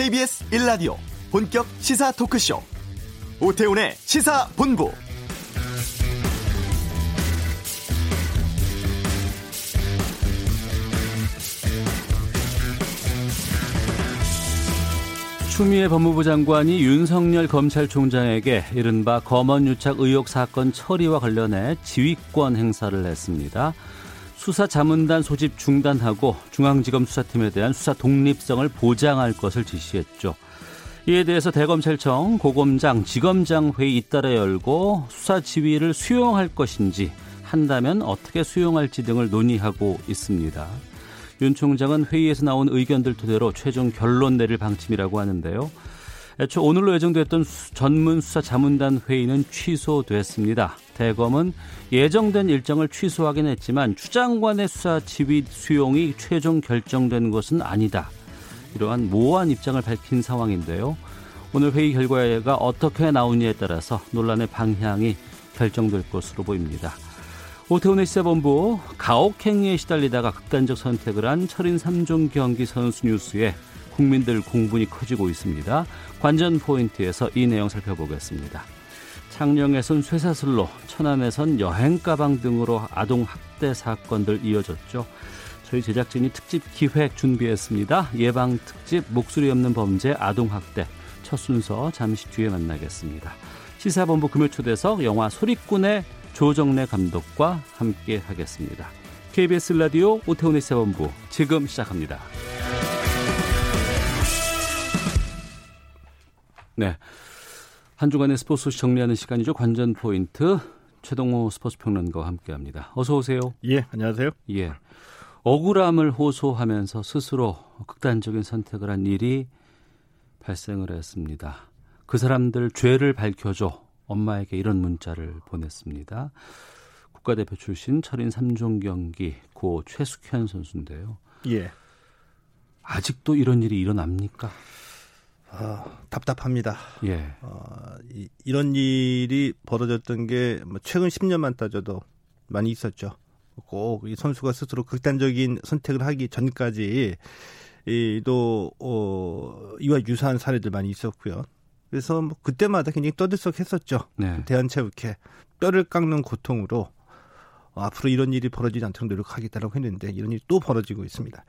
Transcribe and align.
KBS 0.00 0.44
1라디오 0.46 0.96
본격 1.30 1.66
시사 1.80 2.10
토크쇼 2.12 2.62
오태훈의 3.38 3.92
시사본부 3.96 4.90
추미애 15.50 15.86
법무부 15.88 16.24
장관이 16.24 16.82
윤석열 16.82 17.46
검찰총장에게 17.46 18.64
이른바 18.72 19.20
검언유착 19.20 20.00
의혹 20.00 20.30
사건 20.30 20.72
처리와 20.72 21.18
관련해 21.18 21.76
지휘권 21.84 22.56
행사를 22.56 23.04
했습니다. 23.04 23.74
수사 24.40 24.66
자문단 24.66 25.22
소집 25.22 25.58
중단하고 25.58 26.34
중앙지검 26.50 27.04
수사팀에 27.04 27.50
대한 27.50 27.74
수사 27.74 27.92
독립성을 27.92 28.66
보장할 28.70 29.34
것을 29.34 29.64
지시했죠. 29.64 30.34
이에 31.06 31.24
대해서 31.24 31.50
대검찰청 31.50 32.38
고검장 32.38 33.04
지검장 33.04 33.74
회의 33.78 33.98
잇따라 33.98 34.34
열고 34.34 35.08
수사 35.10 35.40
지휘를 35.42 35.92
수용할 35.92 36.48
것인지 36.48 37.12
한다면 37.42 38.00
어떻게 38.00 38.42
수용할지 38.42 39.04
등을 39.04 39.28
논의하고 39.28 39.98
있습니다. 40.08 40.66
윤 41.42 41.54
총장은 41.54 42.06
회의에서 42.06 42.46
나온 42.46 42.70
의견들 42.70 43.18
토대로 43.18 43.52
최종 43.52 43.92
결론 43.92 44.38
내릴 44.38 44.56
방침이라고 44.56 45.20
하는데요. 45.20 45.70
애초 46.40 46.62
오늘로 46.62 46.94
예정됐던 46.94 47.44
전문 47.74 48.22
수사 48.22 48.40
자문단 48.40 49.02
회의는 49.06 49.44
취소됐습니다. 49.50 50.74
대검은 50.94 51.52
예정된 51.92 52.48
일정을 52.48 52.88
취소하긴 52.88 53.46
했지만 53.46 53.94
추 53.94 54.10
장관의 54.10 54.66
수사 54.68 55.00
지휘 55.00 55.44
수용이 55.46 56.14
최종 56.16 56.62
결정된 56.62 57.30
것은 57.30 57.60
아니다. 57.60 58.08
이러한 58.74 59.10
모호한 59.10 59.50
입장을 59.50 59.82
밝힌 59.82 60.22
상황인데요. 60.22 60.96
오늘 61.52 61.74
회의 61.74 61.92
결과가 61.92 62.54
어떻게 62.54 63.10
나오느냐에 63.10 63.52
따라서 63.52 64.00
논란의 64.10 64.46
방향이 64.46 65.16
결정될 65.56 66.08
것으로 66.10 66.42
보입니다. 66.42 66.94
오태훈의 67.68 68.06
시사본부 68.06 68.80
가혹행위에 68.96 69.76
시달리다가 69.76 70.30
극단적 70.30 70.78
선택을 70.78 71.26
한 71.26 71.46
철인 71.46 71.76
3종 71.76 72.32
경기 72.32 72.64
선수 72.64 73.06
뉴스에 73.06 73.54
국민들 74.00 74.40
공분이 74.40 74.88
커지고 74.88 75.28
있습니다. 75.28 75.84
관전 76.20 76.58
포인트에서 76.60 77.28
이 77.34 77.46
내용 77.46 77.68
살펴보겠습니다. 77.68 78.62
창녕에선 79.28 80.00
쇠사슬로, 80.00 80.70
천안에선 80.86 81.60
여행 81.60 81.98
가방 81.98 82.40
등으로 82.40 82.82
아동 82.92 83.24
학대 83.24 83.74
사건들 83.74 84.40
이어졌죠. 84.42 85.06
저희 85.64 85.82
제작진이 85.82 86.30
특집 86.32 86.62
기획 86.74 87.14
준비했습니다. 87.14 88.12
예방 88.16 88.58
특집 88.64 89.04
목소리 89.10 89.50
없는 89.50 89.74
범죄 89.74 90.14
아동 90.18 90.50
학대 90.50 90.86
첫 91.22 91.36
순서 91.36 91.90
잠시 91.92 92.26
뒤에 92.30 92.48
만나겠습니다. 92.48 93.34
시사본부 93.76 94.28
금요초대석 94.28 95.04
영화 95.04 95.28
소리꾼의 95.28 96.04
조정래 96.32 96.86
감독과 96.86 97.62
함께 97.76 98.22
하겠습니다. 98.26 98.88
KBS 99.32 99.74
라디오 99.74 100.20
오태훈의 100.26 100.62
세본부 100.62 101.10
지금 101.28 101.66
시작합니다. 101.66 102.18
네. 106.80 106.96
한 107.96 108.08
주간의 108.08 108.38
스포츠 108.38 108.64
소식 108.64 108.78
정리하는 108.80 109.14
시간이죠. 109.14 109.52
관전 109.52 109.92
포인트 109.92 110.58
최동호 111.02 111.50
스포츠 111.50 111.76
평론가와 111.76 112.26
함께합니다. 112.26 112.90
어서 112.94 113.18
오세요. 113.18 113.38
예, 113.66 113.84
안녕하세요. 113.90 114.30
예. 114.52 114.72
억울함을 115.42 116.10
호소하면서 116.12 117.02
스스로 117.02 117.58
극단적인 117.86 118.42
선택을 118.42 118.88
한 118.88 119.04
일이 119.04 119.46
발생을 120.42 120.90
했습니다. 120.90 121.68
그 122.06 122.16
사람들 122.16 122.70
죄를 122.70 123.12
밝혀줘. 123.12 123.84
엄마에게 124.06 124.56
이런 124.56 124.80
문자를 124.80 125.34
보냈습니다. 125.44 126.32
국가대표 127.12 127.56
출신 127.56 128.00
철인 128.00 128.30
3종 128.30 128.82
경기 128.82 129.34
고 129.52 129.82
최숙현 129.84 130.46
선수인데요. 130.46 131.18
예. 131.48 131.70
아직도 132.82 133.34
이런 133.36 133.62
일이 133.62 133.78
일어납니까? 133.82 134.50
어, 135.52 135.84
답답합니다. 136.10 136.76
예. 137.04 137.34
어, 137.40 137.96
이, 138.12 138.28
이런 138.44 138.74
일이 138.74 139.52
벌어졌던 139.66 140.26
게 140.26 140.60
뭐 140.66 140.78
최근 140.82 141.08
10년만 141.08 141.56
따져도 141.56 142.00
많이 142.48 142.70
있었죠. 142.70 143.16
꼭 143.66 144.04
이 144.06 144.16
선수가 144.16 144.52
스스로 144.52 144.84
극단적인 144.84 145.60
선택을 145.64 146.02
하기 146.06 146.28
전까지 146.28 147.16
이도 147.86 148.70
어, 148.78 149.72
이와 149.80 150.00
유사한 150.06 150.38
사례들 150.38 150.70
많이 150.70 150.88
있었고요. 150.90 151.42
그래서 151.90 152.22
뭐 152.22 152.36
그때마다 152.42 152.90
굉장히 152.92 153.12
떠들썩했었죠. 153.16 153.98
네. 154.16 154.44
대한체육회 154.44 155.16
뼈를 155.58 155.84
깎는 155.84 156.22
고통으로 156.22 156.88
어, 157.74 157.82
앞으로 157.82 158.08
이런 158.08 158.32
일이 158.32 158.48
벌어지지 158.48 158.84
않도록 158.84 159.08
노력하겠다라고 159.10 159.74
했는데 159.74 160.10
이런 160.10 160.30
일이 160.32 160.40
또 160.46 160.60
벌어지고 160.60 161.04
있습니다. 161.04 161.44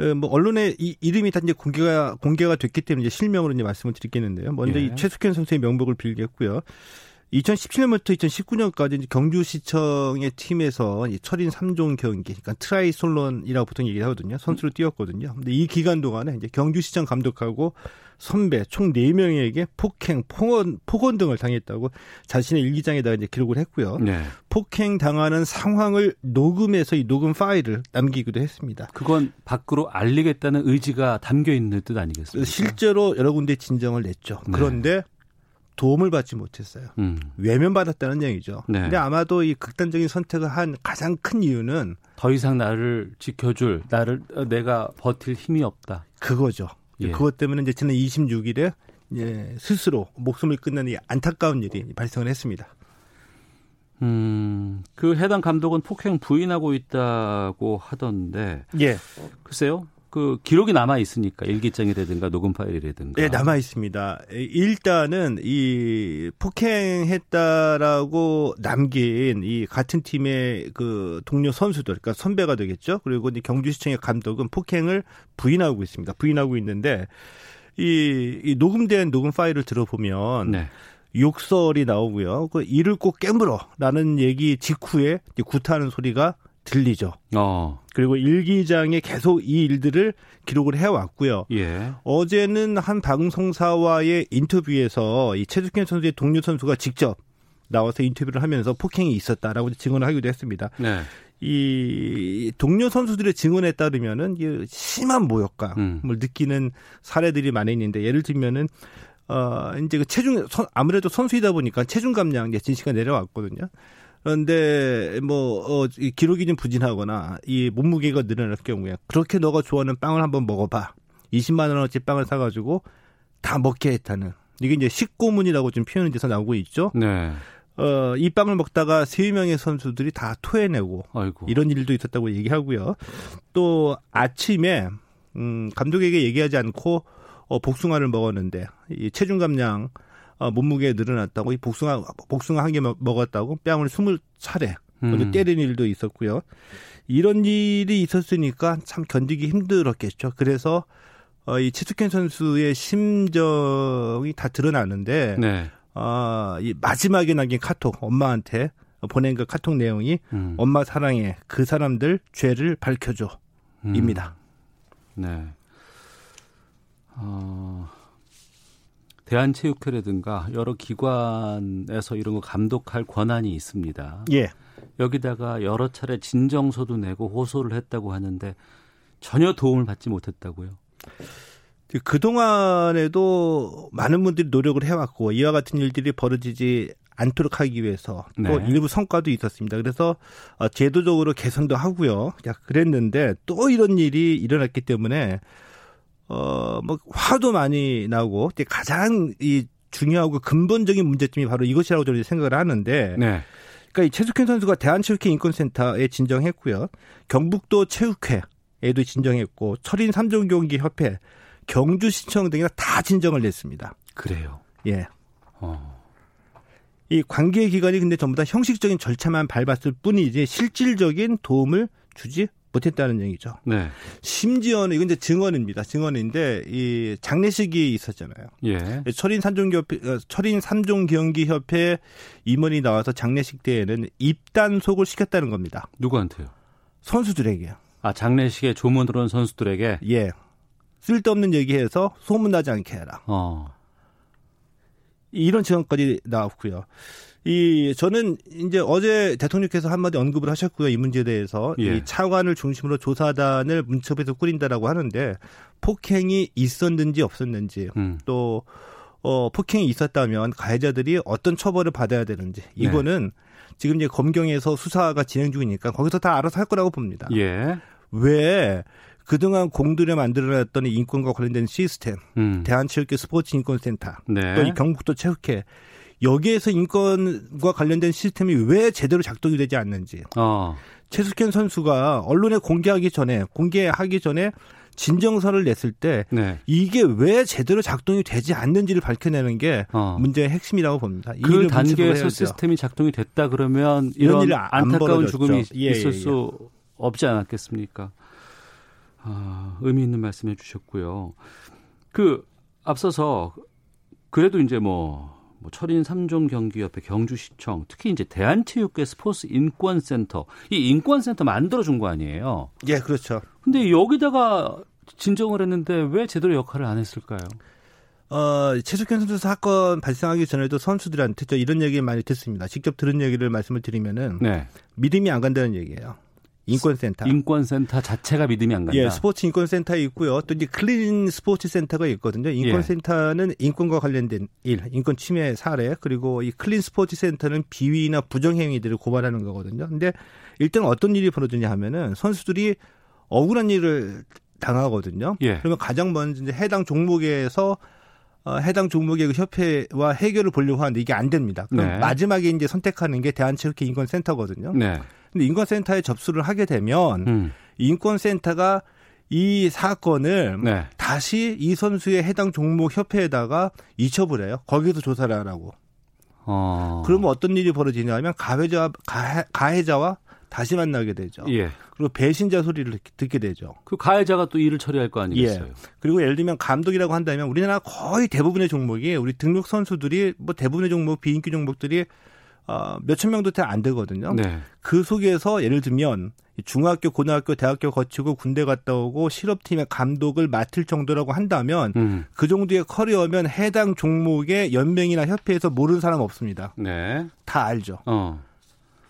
어, 0.00 0.14
뭐 0.14 0.30
언론에 0.30 0.74
이 0.78 0.96
이름이 1.00 1.30
다 1.30 1.40
이제 1.42 1.52
공개가 1.52 2.16
공개가 2.20 2.56
됐기 2.56 2.80
때문에 2.80 3.06
이제 3.06 3.14
실명으로 3.14 3.52
이제 3.52 3.62
말씀을 3.62 3.92
드리겠는데요. 3.92 4.52
먼저 4.52 4.80
예. 4.80 4.84
이 4.84 4.90
최숙현 4.96 5.32
선수의 5.34 5.60
명복을 5.60 5.94
빌겠고요. 5.94 6.62
2017년부터 7.32 8.16
2019년까지 8.16 9.08
경주시청의 9.08 10.32
팀에서 10.32 11.06
철인 11.22 11.48
3종 11.48 11.96
경기, 11.96 12.34
그러니까 12.34 12.54
트라이애슬론이라고 12.54 13.66
보통 13.66 13.86
얘기를 13.86 14.04
하거든요. 14.06 14.36
선수로 14.38 14.70
뛰었거든요. 14.70 15.34
근데 15.34 15.52
이 15.52 15.66
기간 15.66 16.00
동안에 16.00 16.34
이제 16.36 16.48
경주시청 16.50 17.04
감독하고 17.04 17.74
선배 18.18 18.64
총 18.64 18.92
4명에게 18.92 19.66
폭행, 19.78 20.22
폭언, 20.28 20.78
폭언 20.84 21.16
등을 21.16 21.38
당했다고 21.38 21.90
자신의 22.26 22.62
일기장에다가 22.64 23.14
이제 23.14 23.26
기록을 23.30 23.56
했고요. 23.56 23.96
네. 23.98 24.22
폭행 24.50 24.98
당하는 24.98 25.46
상황을 25.46 26.14
녹음해서 26.20 26.96
이 26.96 27.04
녹음 27.04 27.32
파일을 27.32 27.82
남기기도 27.92 28.40
했습니다. 28.40 28.88
그건 28.92 29.32
밖으로 29.46 29.88
알리겠다는 29.88 30.68
의지가 30.68 31.18
담겨 31.22 31.54
있는 31.54 31.80
뜻 31.80 31.96
아니겠습니까? 31.96 32.44
실제로 32.44 33.16
여러 33.16 33.32
군데 33.32 33.56
진정을 33.56 34.02
냈죠. 34.02 34.42
네. 34.46 34.52
그런데 34.52 35.02
도움을 35.80 36.10
받지 36.10 36.36
못했어요. 36.36 36.88
음. 36.98 37.18
외면받았다는 37.38 38.22
얘기죠. 38.22 38.64
네. 38.68 38.82
근데 38.82 38.98
아마도 38.98 39.42
이 39.42 39.54
극단적인 39.54 40.08
선택을 40.08 40.46
한 40.46 40.76
가장 40.82 41.16
큰 41.22 41.42
이유는 41.42 41.96
더 42.16 42.30
이상 42.30 42.58
나를 42.58 43.12
지켜줄 43.18 43.84
나를 43.88 44.20
어, 44.34 44.44
내가 44.44 44.90
버틸 44.98 45.32
힘이 45.32 45.62
없다. 45.62 46.04
그거죠. 46.18 46.68
예. 47.00 47.10
그것 47.10 47.38
때문에 47.38 47.62
이제 47.62 47.72
지난 47.72 47.96
26일에 47.96 48.74
예, 49.16 49.56
스스로 49.58 50.08
목숨을 50.16 50.58
끊는 50.58 50.86
이 50.86 50.96
안타까운 51.08 51.62
일이 51.62 51.94
발생을 51.94 52.28
했습니다. 52.28 52.66
음, 54.02 54.84
그 54.94 55.16
해당 55.16 55.40
감독은 55.40 55.80
폭행 55.80 56.18
부인하고 56.18 56.74
있다고 56.74 57.78
하던데. 57.78 58.66
예. 58.80 58.98
글쎄요. 59.42 59.86
그 60.10 60.38
기록이 60.42 60.72
남아 60.72 60.98
있으니까 60.98 61.46
일기장이라든가 61.46 62.28
녹음 62.28 62.52
파일이라든가. 62.52 63.22
네, 63.22 63.28
남아 63.28 63.56
있습니다. 63.56 64.22
일단은 64.30 65.38
이 65.42 66.30
폭행했다라고 66.38 67.76
남긴 68.58 69.42
이 69.44 69.66
같은 69.66 70.02
팀의 70.02 70.70
그 70.74 71.20
동료 71.24 71.52
선수들, 71.52 71.94
그러니까 72.00 72.12
선배가 72.12 72.56
되겠죠. 72.56 72.98
그리고 73.04 73.28
이제 73.28 73.40
경주시청의 73.40 73.98
감독은 73.98 74.48
폭행을 74.48 75.04
부인하고 75.36 75.82
있습니다. 75.82 76.12
부인하고 76.14 76.56
있는데 76.56 77.06
이, 77.76 78.40
이 78.44 78.56
녹음된 78.56 79.10
녹음 79.10 79.30
파일을 79.30 79.62
들어보면 79.62 80.50
네. 80.50 80.66
욕설이 81.16 81.84
나오고요. 81.84 82.48
그 82.48 82.62
이를 82.62 82.96
꼭 82.96 83.18
깨물어라는 83.18 84.18
얘기 84.18 84.56
직후에 84.56 85.20
구타하는 85.44 85.90
소리가 85.90 86.36
들리죠. 86.64 87.12
어. 87.36 87.80
그리고 87.94 88.16
일기장에 88.16 89.00
계속 89.00 89.42
이 89.42 89.64
일들을 89.64 90.14
기록을 90.46 90.76
해왔고요. 90.76 91.46
예. 91.52 91.92
어제는 92.04 92.78
한 92.78 93.00
방송사와의 93.00 94.26
인터뷰에서 94.30 95.36
이 95.36 95.46
최숙현 95.46 95.86
선수의 95.86 96.12
동료 96.12 96.40
선수가 96.40 96.76
직접 96.76 97.18
나와서 97.68 98.02
인터뷰를 98.02 98.42
하면서 98.42 98.72
폭행이 98.72 99.12
있었다라고 99.12 99.70
증언을 99.70 100.06
하기도 100.06 100.28
했습니다. 100.28 100.70
네. 100.78 101.00
이 101.40 102.52
동료 102.58 102.90
선수들의 102.90 103.32
증언에 103.32 103.72
따르면은 103.72 104.36
심한 104.68 105.22
모욕감을 105.22 105.78
음. 105.78 106.02
느끼는 106.04 106.70
사례들이 107.02 107.50
많이 107.50 107.72
있는데 107.72 108.02
예를 108.02 108.22
들면은 108.22 108.68
어 109.28 109.72
이제 109.82 109.96
그 109.96 110.04
체중 110.04 110.46
아무래도 110.74 111.08
선수이다 111.08 111.52
보니까 111.52 111.84
체중 111.84 112.12
감량 112.12 112.48
이제 112.50 112.58
진시가 112.58 112.92
내려왔거든요. 112.92 113.68
그런데 114.22 115.20
뭐 115.22 115.82
어, 115.82 115.86
기록이 116.16 116.46
좀 116.46 116.56
부진하거나 116.56 117.38
이 117.46 117.70
몸무게가 117.70 118.22
늘어날 118.22 118.56
경우에 118.56 118.96
그렇게 119.06 119.38
너가 119.38 119.62
좋아하는 119.62 119.96
빵을 119.98 120.22
한번 120.22 120.46
먹어봐. 120.46 120.94
20만 121.32 121.68
원어치 121.68 122.00
빵을 122.00 122.26
사가지고 122.26 122.82
다 123.40 123.58
먹게 123.58 123.92
했다는 123.92 124.32
이게 124.60 124.74
이제 124.74 124.88
식고문이라고 124.88 125.70
좀 125.70 125.84
표현이 125.84 126.10
돼서 126.10 126.28
나오고 126.28 126.54
있죠. 126.56 126.90
네. 126.94 127.32
어, 127.76 128.14
이 128.16 128.28
빵을 128.28 128.56
먹다가 128.56 129.06
세 129.06 129.32
명의 129.32 129.56
선수들이 129.56 130.10
다 130.10 130.34
토해내고 130.42 131.04
아이고. 131.14 131.46
이런 131.48 131.70
일도 131.70 131.94
있었다고 131.94 132.32
얘기하고요. 132.32 132.96
또 133.54 133.96
아침에 134.10 134.88
음, 135.36 135.70
감독에게 135.74 136.22
얘기하지 136.24 136.58
않고 136.58 137.04
어, 137.48 137.58
복숭아를 137.58 138.08
먹었는데 138.08 138.66
이 138.90 139.10
체중 139.10 139.38
감량 139.38 139.88
어, 140.40 140.50
몸무게 140.50 140.94
늘어났다고 140.94 141.52
이 141.52 141.58
복숭아 141.58 142.02
복숭아 142.28 142.64
한 142.64 142.72
개 142.72 142.80
먹었다고 142.80 143.56
뺨을 143.62 143.88
스물 143.90 144.18
차례 144.38 144.74
음. 145.02 145.30
때린 145.30 145.58
일도 145.58 145.86
있었고요. 145.86 146.40
이런 147.06 147.44
일이 147.44 148.02
있었으니까 148.02 148.78
참 148.84 149.04
견디기 149.04 149.48
힘들었겠죠. 149.48 150.32
그래서 150.36 150.84
어, 151.44 151.58
이 151.58 151.70
치스켄 151.70 152.08
선수의 152.08 152.74
심정이 152.74 154.32
다 154.34 154.48
드러나는데 154.48 155.36
네. 155.38 155.70
어, 155.94 156.56
이 156.60 156.72
마지막에 156.80 157.34
남긴 157.34 157.58
카톡 157.60 158.02
엄마한테 158.02 158.70
보낸 159.10 159.34
그 159.34 159.44
카톡 159.44 159.76
내용이 159.76 160.20
음. 160.32 160.54
엄마 160.56 160.84
사랑해 160.84 161.36
그 161.48 161.64
사람들 161.66 162.20
죄를 162.32 162.76
밝혀줘입니다. 162.76 164.36
음. 165.18 165.22
네. 165.22 165.44
어, 167.16 167.90
대한체육회라든가 169.30 170.48
여러 170.54 170.74
기관에서 170.74 172.16
이런 172.16 172.34
거 172.34 172.40
감독할 172.40 173.04
권한이 173.04 173.54
있습니다. 173.54 174.24
예. 174.32 174.50
여기다가 174.98 175.62
여러 175.62 175.88
차례 175.88 176.18
진정서도 176.18 176.96
내고 176.96 177.28
호소를 177.28 177.72
했다고 177.74 178.12
하는데 178.12 178.56
전혀 179.20 179.52
도움을 179.52 179.84
받지 179.84 180.08
못했다고요. 180.08 180.70
그동안에도 182.04 183.88
많은 183.92 184.22
분들이 184.24 184.48
노력을 184.50 184.82
해왔고 184.82 185.32
이와 185.32 185.52
같은 185.52 185.78
일들이 185.78 186.10
벌어지지 186.12 186.92
않도록 187.14 187.60
하기 187.60 187.82
위해서 187.84 188.26
또 188.36 188.58
네. 188.58 188.66
일부 188.68 188.88
성과도 188.88 189.30
있었습니다. 189.30 189.76
그래서 189.76 190.16
어, 190.58 190.68
제도적으로 190.68 191.34
개선도 191.34 191.76
하고요. 191.76 192.32
그랬는데 192.64 193.34
또 193.46 193.70
이런 193.70 193.98
일이 193.98 194.36
일어났기 194.36 194.80
때문에 194.80 195.40
어 196.30 196.80
뭐 196.84 196.98
화도 197.10 197.52
많이 197.52 198.08
나고 198.08 198.50
가장 198.68 199.34
이 199.40 199.66
중요하고 199.90 200.38
근본적인 200.38 201.04
문제점이 201.04 201.46
바로 201.46 201.64
이것이라고 201.64 202.04
저는 202.04 202.22
생각을 202.22 202.54
하는데 202.54 203.16
네. 203.18 203.42
그러니까 203.92 204.02
이 204.04 204.10
최숙현 204.10 204.46
선수가 204.46 204.76
대한체육회 204.76 205.30
인권센터에 205.30 206.08
진정했고요. 206.08 206.86
경북도 207.28 207.86
체육회에도 207.86 209.04
진정했고 209.04 209.78
철인 209.78 210.10
3종 210.12 210.48
경기 210.48 210.78
협회, 210.78 211.18
경주시청 211.66 212.50
등이나 212.50 212.68
다 212.76 213.02
진정을 213.02 213.42
냈습니다. 213.42 213.94
그래요. 214.14 214.60
예. 214.86 215.06
어. 215.54 216.00
이 217.08 217.24
관계 217.26 217.68
기관이 217.68 217.98
근데 217.98 218.16
전부 218.16 218.36
다 218.36 218.44
형식적인 218.46 218.98
절차만 218.98 219.48
밟았을 219.48 219.92
뿐이지 220.00 220.46
실질적인 220.46 221.38
도움을 221.42 221.88
주지 222.14 222.46
못했다는 222.72 223.20
얘기죠. 223.22 223.54
네. 223.64 223.88
심지어는 224.22 224.94
이건 224.94 225.06
이제 225.06 225.16
증언입니다. 225.16 225.82
증언인데 225.82 226.64
이 226.66 227.16
장례식이 227.20 227.94
있었잖아요. 227.94 228.46
예. 228.64 229.02
철인 229.14 229.40
삼종 229.40 229.72
협회 229.72 229.96
어, 229.96 230.18
철인 230.28 230.60
삼종 230.60 231.06
경기 231.06 231.46
협회 231.46 231.98
임원이 232.44 232.80
나와서 232.80 233.12
장례식 233.12 233.62
때에는 233.62 234.08
입단속을 234.18 235.06
시켰다는 235.06 235.50
겁니다. 235.50 235.88
누구한테요? 235.98 236.48
선수들에게요. 237.02 237.74
아 238.02 238.12
장례식에 238.12 238.74
조문 238.74 239.06
들어온 239.06 239.28
선수들에게 239.28 240.00
예. 240.08 240.30
쓸데없는 241.00 241.54
얘기해서 241.54 242.14
소문나지 242.20 242.70
않게 242.70 242.94
해라. 242.96 243.22
어. 243.26 243.74
이런 245.32 245.62
증언까지 245.62 246.20
나왔고요. 246.24 246.84
이 247.44 247.94
저는 247.96 248.36
이제 248.52 248.78
어제 248.78 249.36
대통령께서 249.36 249.88
한마디 249.88 250.18
언급을 250.18 250.50
하셨고요. 250.50 250.88
이 250.88 250.96
문제에 250.96 251.24
대해서 251.24 251.74
예. 251.78 251.96
이 251.96 252.04
차관을 252.04 252.54
중심으로 252.54 252.98
조사단을 252.98 253.82
문첩에서 253.84 254.34
꾸린다라고 254.34 254.88
하는데 254.88 255.36
폭행이 255.80 256.50
있었는지 256.54 257.22
없었는지 257.22 257.88
음. 257.96 258.18
또 258.26 258.62
어, 259.22 259.48
폭행이 259.50 259.86
있었다면 259.86 260.50
가해자들이 260.50 261.20
어떤 261.24 261.56
처벌을 261.56 261.90
받아야 261.90 262.24
되는지 262.24 262.60
네. 262.60 262.68
이거는 262.76 263.32
네. 263.34 263.74
지금 263.78 263.96
이제 263.96 264.06
검경에서 264.06 264.76
수사가 264.76 265.24
진행 265.24 265.52
중이니까 265.52 265.92
거기서 265.92 266.18
다 266.18 266.36
알아서 266.36 266.58
할 266.58 266.66
거라고 266.66 266.90
봅니다. 266.90 267.26
예. 267.32 267.78
왜 268.10 268.84
그동안 269.24 269.70
공들여 269.70 270.16
만들어놨던 270.16 270.86
인권과 270.86 271.32
관련된 271.32 271.66
시스템, 271.66 272.16
음. 272.36 272.62
대한체육회 272.64 273.16
스포츠 273.16 273.56
인권센터, 273.56 274.10
네. 274.28 274.54
또이 274.56 274.74
경북도 274.74 275.14
체육회 275.14 275.64
여기에서 276.22 276.70
인권과 276.70 277.72
관련된 277.72 278.12
시스템이 278.12 278.54
왜 278.66 278.90
제대로 278.90 279.22
작동이 279.22 279.56
되지 279.56 279.76
않는지. 279.76 280.22
어. 280.36 280.76
최숙현 281.10 281.50
선수가 281.50 282.20
언론에 282.20 282.58
공개하기 282.58 283.10
전에 283.10 283.44
공개하기 283.52 284.20
전에 284.20 284.52
진정서를 284.94 285.64
냈을 285.64 285.92
때 285.92 286.26
네. 286.30 286.58
이게 286.66 287.02
왜 287.02 287.44
제대로 287.44 287.80
작동이 287.80 288.22
되지 288.22 288.52
않는지를 288.52 289.00
밝혀내는 289.00 289.58
게 289.58 289.86
어. 289.92 290.18
문제의 290.20 290.50
핵심이라고 290.50 290.98
봅니다. 290.98 291.32
그 291.42 291.66
단계에서 291.68 292.28
시스템이 292.28 292.76
작동이 292.76 293.10
됐다 293.10 293.48
그러면 293.48 294.12
이런, 294.16 294.42
이런 294.42 294.60
안타까운 294.70 295.26
죽음이 295.26 295.64
예, 295.74 295.90
있을 295.90 296.12
예, 296.12 296.16
예. 296.16 296.18
수 296.18 296.50
없지 296.96 297.26
않았겠습니까? 297.26 298.10
아, 299.22 299.78
의미 299.80 300.02
있는 300.02 300.20
말씀해 300.20 300.54
주셨고요. 300.56 301.32
그 302.12 302.46
앞서서 302.84 303.54
그래도 304.28 304.58
이제 304.60 304.78
뭐 304.78 305.39
뭐 305.60 305.70
철인 305.70 306.02
3종 306.02 306.48
경기협회 306.50 307.00
경주시청 307.02 307.84
특히 307.88 308.10
이제 308.10 308.24
대한체육회 308.24 309.04
스포츠 309.04 309.46
인권센터 309.50 310.46
이 310.70 310.88
인권센터 310.88 311.44
만들어 311.44 311.82
준 311.82 311.98
거 311.98 312.08
아니에요? 312.08 312.70
예, 312.88 312.98
그렇죠. 312.98 313.40
근데 313.60 313.90
여기다가 313.90 314.78
진정을 315.16 315.60
했는데 315.62 315.94
왜 316.10 316.26
제대로 316.26 316.54
역할을 316.54 316.86
안 316.86 316.96
했을까요? 316.98 317.40
어, 318.30 318.80
최숙현 318.84 319.18
선수 319.20 319.38
사건 319.38 320.00
발생하기 320.00 320.46
전에도 320.46 320.78
선수들한테 320.78 321.44
저 321.46 321.56
이런 321.56 321.82
얘기 321.82 322.00
많이 322.00 322.22
듣습니다. 322.22 322.68
직접 322.68 322.96
들은 322.96 323.20
얘기를 323.20 323.50
말씀을 323.50 323.82
드리면은 323.82 324.38
네. 324.40 324.68
믿음이 324.94 325.30
안 325.30 325.40
간다는 325.40 325.74
얘기예요. 325.74 326.16
인권센터. 326.66 327.26
인권센터 327.26 328.00
자체가 328.00 328.46
믿음이 328.46 328.74
안 328.74 328.84
간다. 328.84 328.98
예, 328.98 329.10
스포츠 329.10 329.46
인권센터에 329.46 330.02
있고요. 330.04 330.40
또 330.42 330.54
이제 330.54 330.66
클린 330.66 331.28
스포츠 331.30 331.68
센터가 331.68 332.06
있거든요. 332.08 332.50
인권센터는 332.50 333.50
예. 333.50 333.54
인권과 333.58 334.00
관련된 334.00 334.48
일, 334.62 334.82
인권 334.92 335.16
침해 335.16 335.54
사례, 335.56 335.94
그리고 336.00 336.42
이 336.42 336.50
클린 336.52 336.80
스포츠 336.80 337.16
센터는 337.16 337.64
비위나 337.70 338.20
부정 338.22 338.56
행위들을 338.56 338.96
고발하는 338.96 339.44
거거든요. 339.44 339.88
근데 339.88 340.12
일단 340.58 340.84
어떤 340.84 341.16
일이 341.16 341.30
벌어지냐 341.30 341.70
하면은 341.70 342.14
선수들이 342.14 342.76
억울한 343.28 343.70
일을 343.70 344.24
당하거든요. 344.60 345.36
예. 345.40 345.58
그러면 345.58 345.78
가장 345.78 346.12
먼저 346.12 346.42
이제 346.42 346.52
해당 346.52 346.84
종목에서 346.84 347.78
어, 348.44 348.56
해당 348.56 348.88
종목의 348.88 349.26
그 349.28 349.32
협회와 349.34 350.12
해결을 350.12 350.50
보려고 350.50 350.82
하는데 350.82 351.00
이게 351.00 351.12
안 351.12 351.28
됩니다. 351.30 351.66
그럼 351.68 351.86
네. 351.86 351.98
마지막에 351.98 352.48
이제 352.48 352.66
선택하는 352.66 353.20
게 353.20 353.32
대한체육회 353.32 353.84
인권센터거든요. 353.84 354.72
네. 354.74 355.00
근데 355.32 355.46
인권센터에 355.46 356.02
접수를 356.02 356.42
하게 356.42 356.64
되면 356.64 357.26
음. 357.26 357.52
인권센터가 357.78 358.82
이 359.30 359.70
사건을 359.70 360.60
네. 360.62 360.86
다시 360.96 361.56
이 361.58 361.74
선수의 361.76 362.24
해당 362.24 362.50
종목 362.50 362.96
협회에다가 362.96 363.70
이첩을 363.96 364.44
해요. 364.44 364.58
거기서 364.66 365.00
조사를 365.00 365.34
하라고. 365.34 365.72
어. 366.46 367.02
그러면 367.06 367.30
어떤 367.30 367.56
일이 367.56 367.70
벌어지냐면 367.72 368.32
가해자 368.36 368.90
가해, 369.06 369.44
가해자와 369.52 370.18
다시 370.48 370.74
만나게 370.74 371.12
되죠. 371.12 371.44
예. 371.48 371.70
그리고 371.92 372.12
배신자 372.12 372.62
소리를 372.62 372.98
듣게 373.16 373.38
되죠. 373.38 373.76
그 373.84 373.96
가해자가 373.96 374.46
또 374.46 374.58
일을 374.58 374.78
처리할 374.78 375.10
거 375.10 375.20
아니겠어요? 375.20 375.66
예. 375.66 375.72
그리고 376.00 376.20
예를 376.22 376.34
들면 376.34 376.58
감독이라고 376.58 377.14
한다면 377.14 377.46
우리나라 377.46 377.78
거의 377.78 378.26
대부분의 378.26 378.68
종목이 378.68 379.14
우리 379.14 379.32
등록 379.32 379.68
선수들이 379.68 380.34
뭐 380.38 380.54
대부분의 380.54 380.90
종목 380.90 381.20
비인기 381.20 381.52
종목들이 381.52 382.06
어, 382.66 382.98
몇천 383.02 383.30
명도 383.30 383.50
안 383.58 383.82
되거든요. 383.82 384.32
네. 384.34 384.60
그 384.80 385.02
속에서 385.02 385.62
예를 385.62 385.80
들면 385.80 386.32
중학교, 386.64 387.10
고등학교, 387.10 387.54
대학교 387.54 387.90
거치고 387.90 388.34
군대 388.34 388.64
갔다 388.64 388.94
오고 388.94 389.28
실업팀의 389.28 389.86
감독을 389.88 390.48
맡을 390.48 390.84
정도라고 390.84 391.32
한다면 391.32 391.92
음. 391.96 392.26
그 392.34 392.48
정도의 392.48 392.84
커리어면 392.84 393.48
해당 393.48 393.94
종목의 393.94 394.72
연맹이나 394.72 395.26
협회에서 395.26 395.70
모르는 395.70 396.00
사람 396.00 396.20
없습니다. 396.20 396.74
네. 396.76 397.26
다 397.44 397.64
알죠. 397.64 397.98
어. 398.06 398.42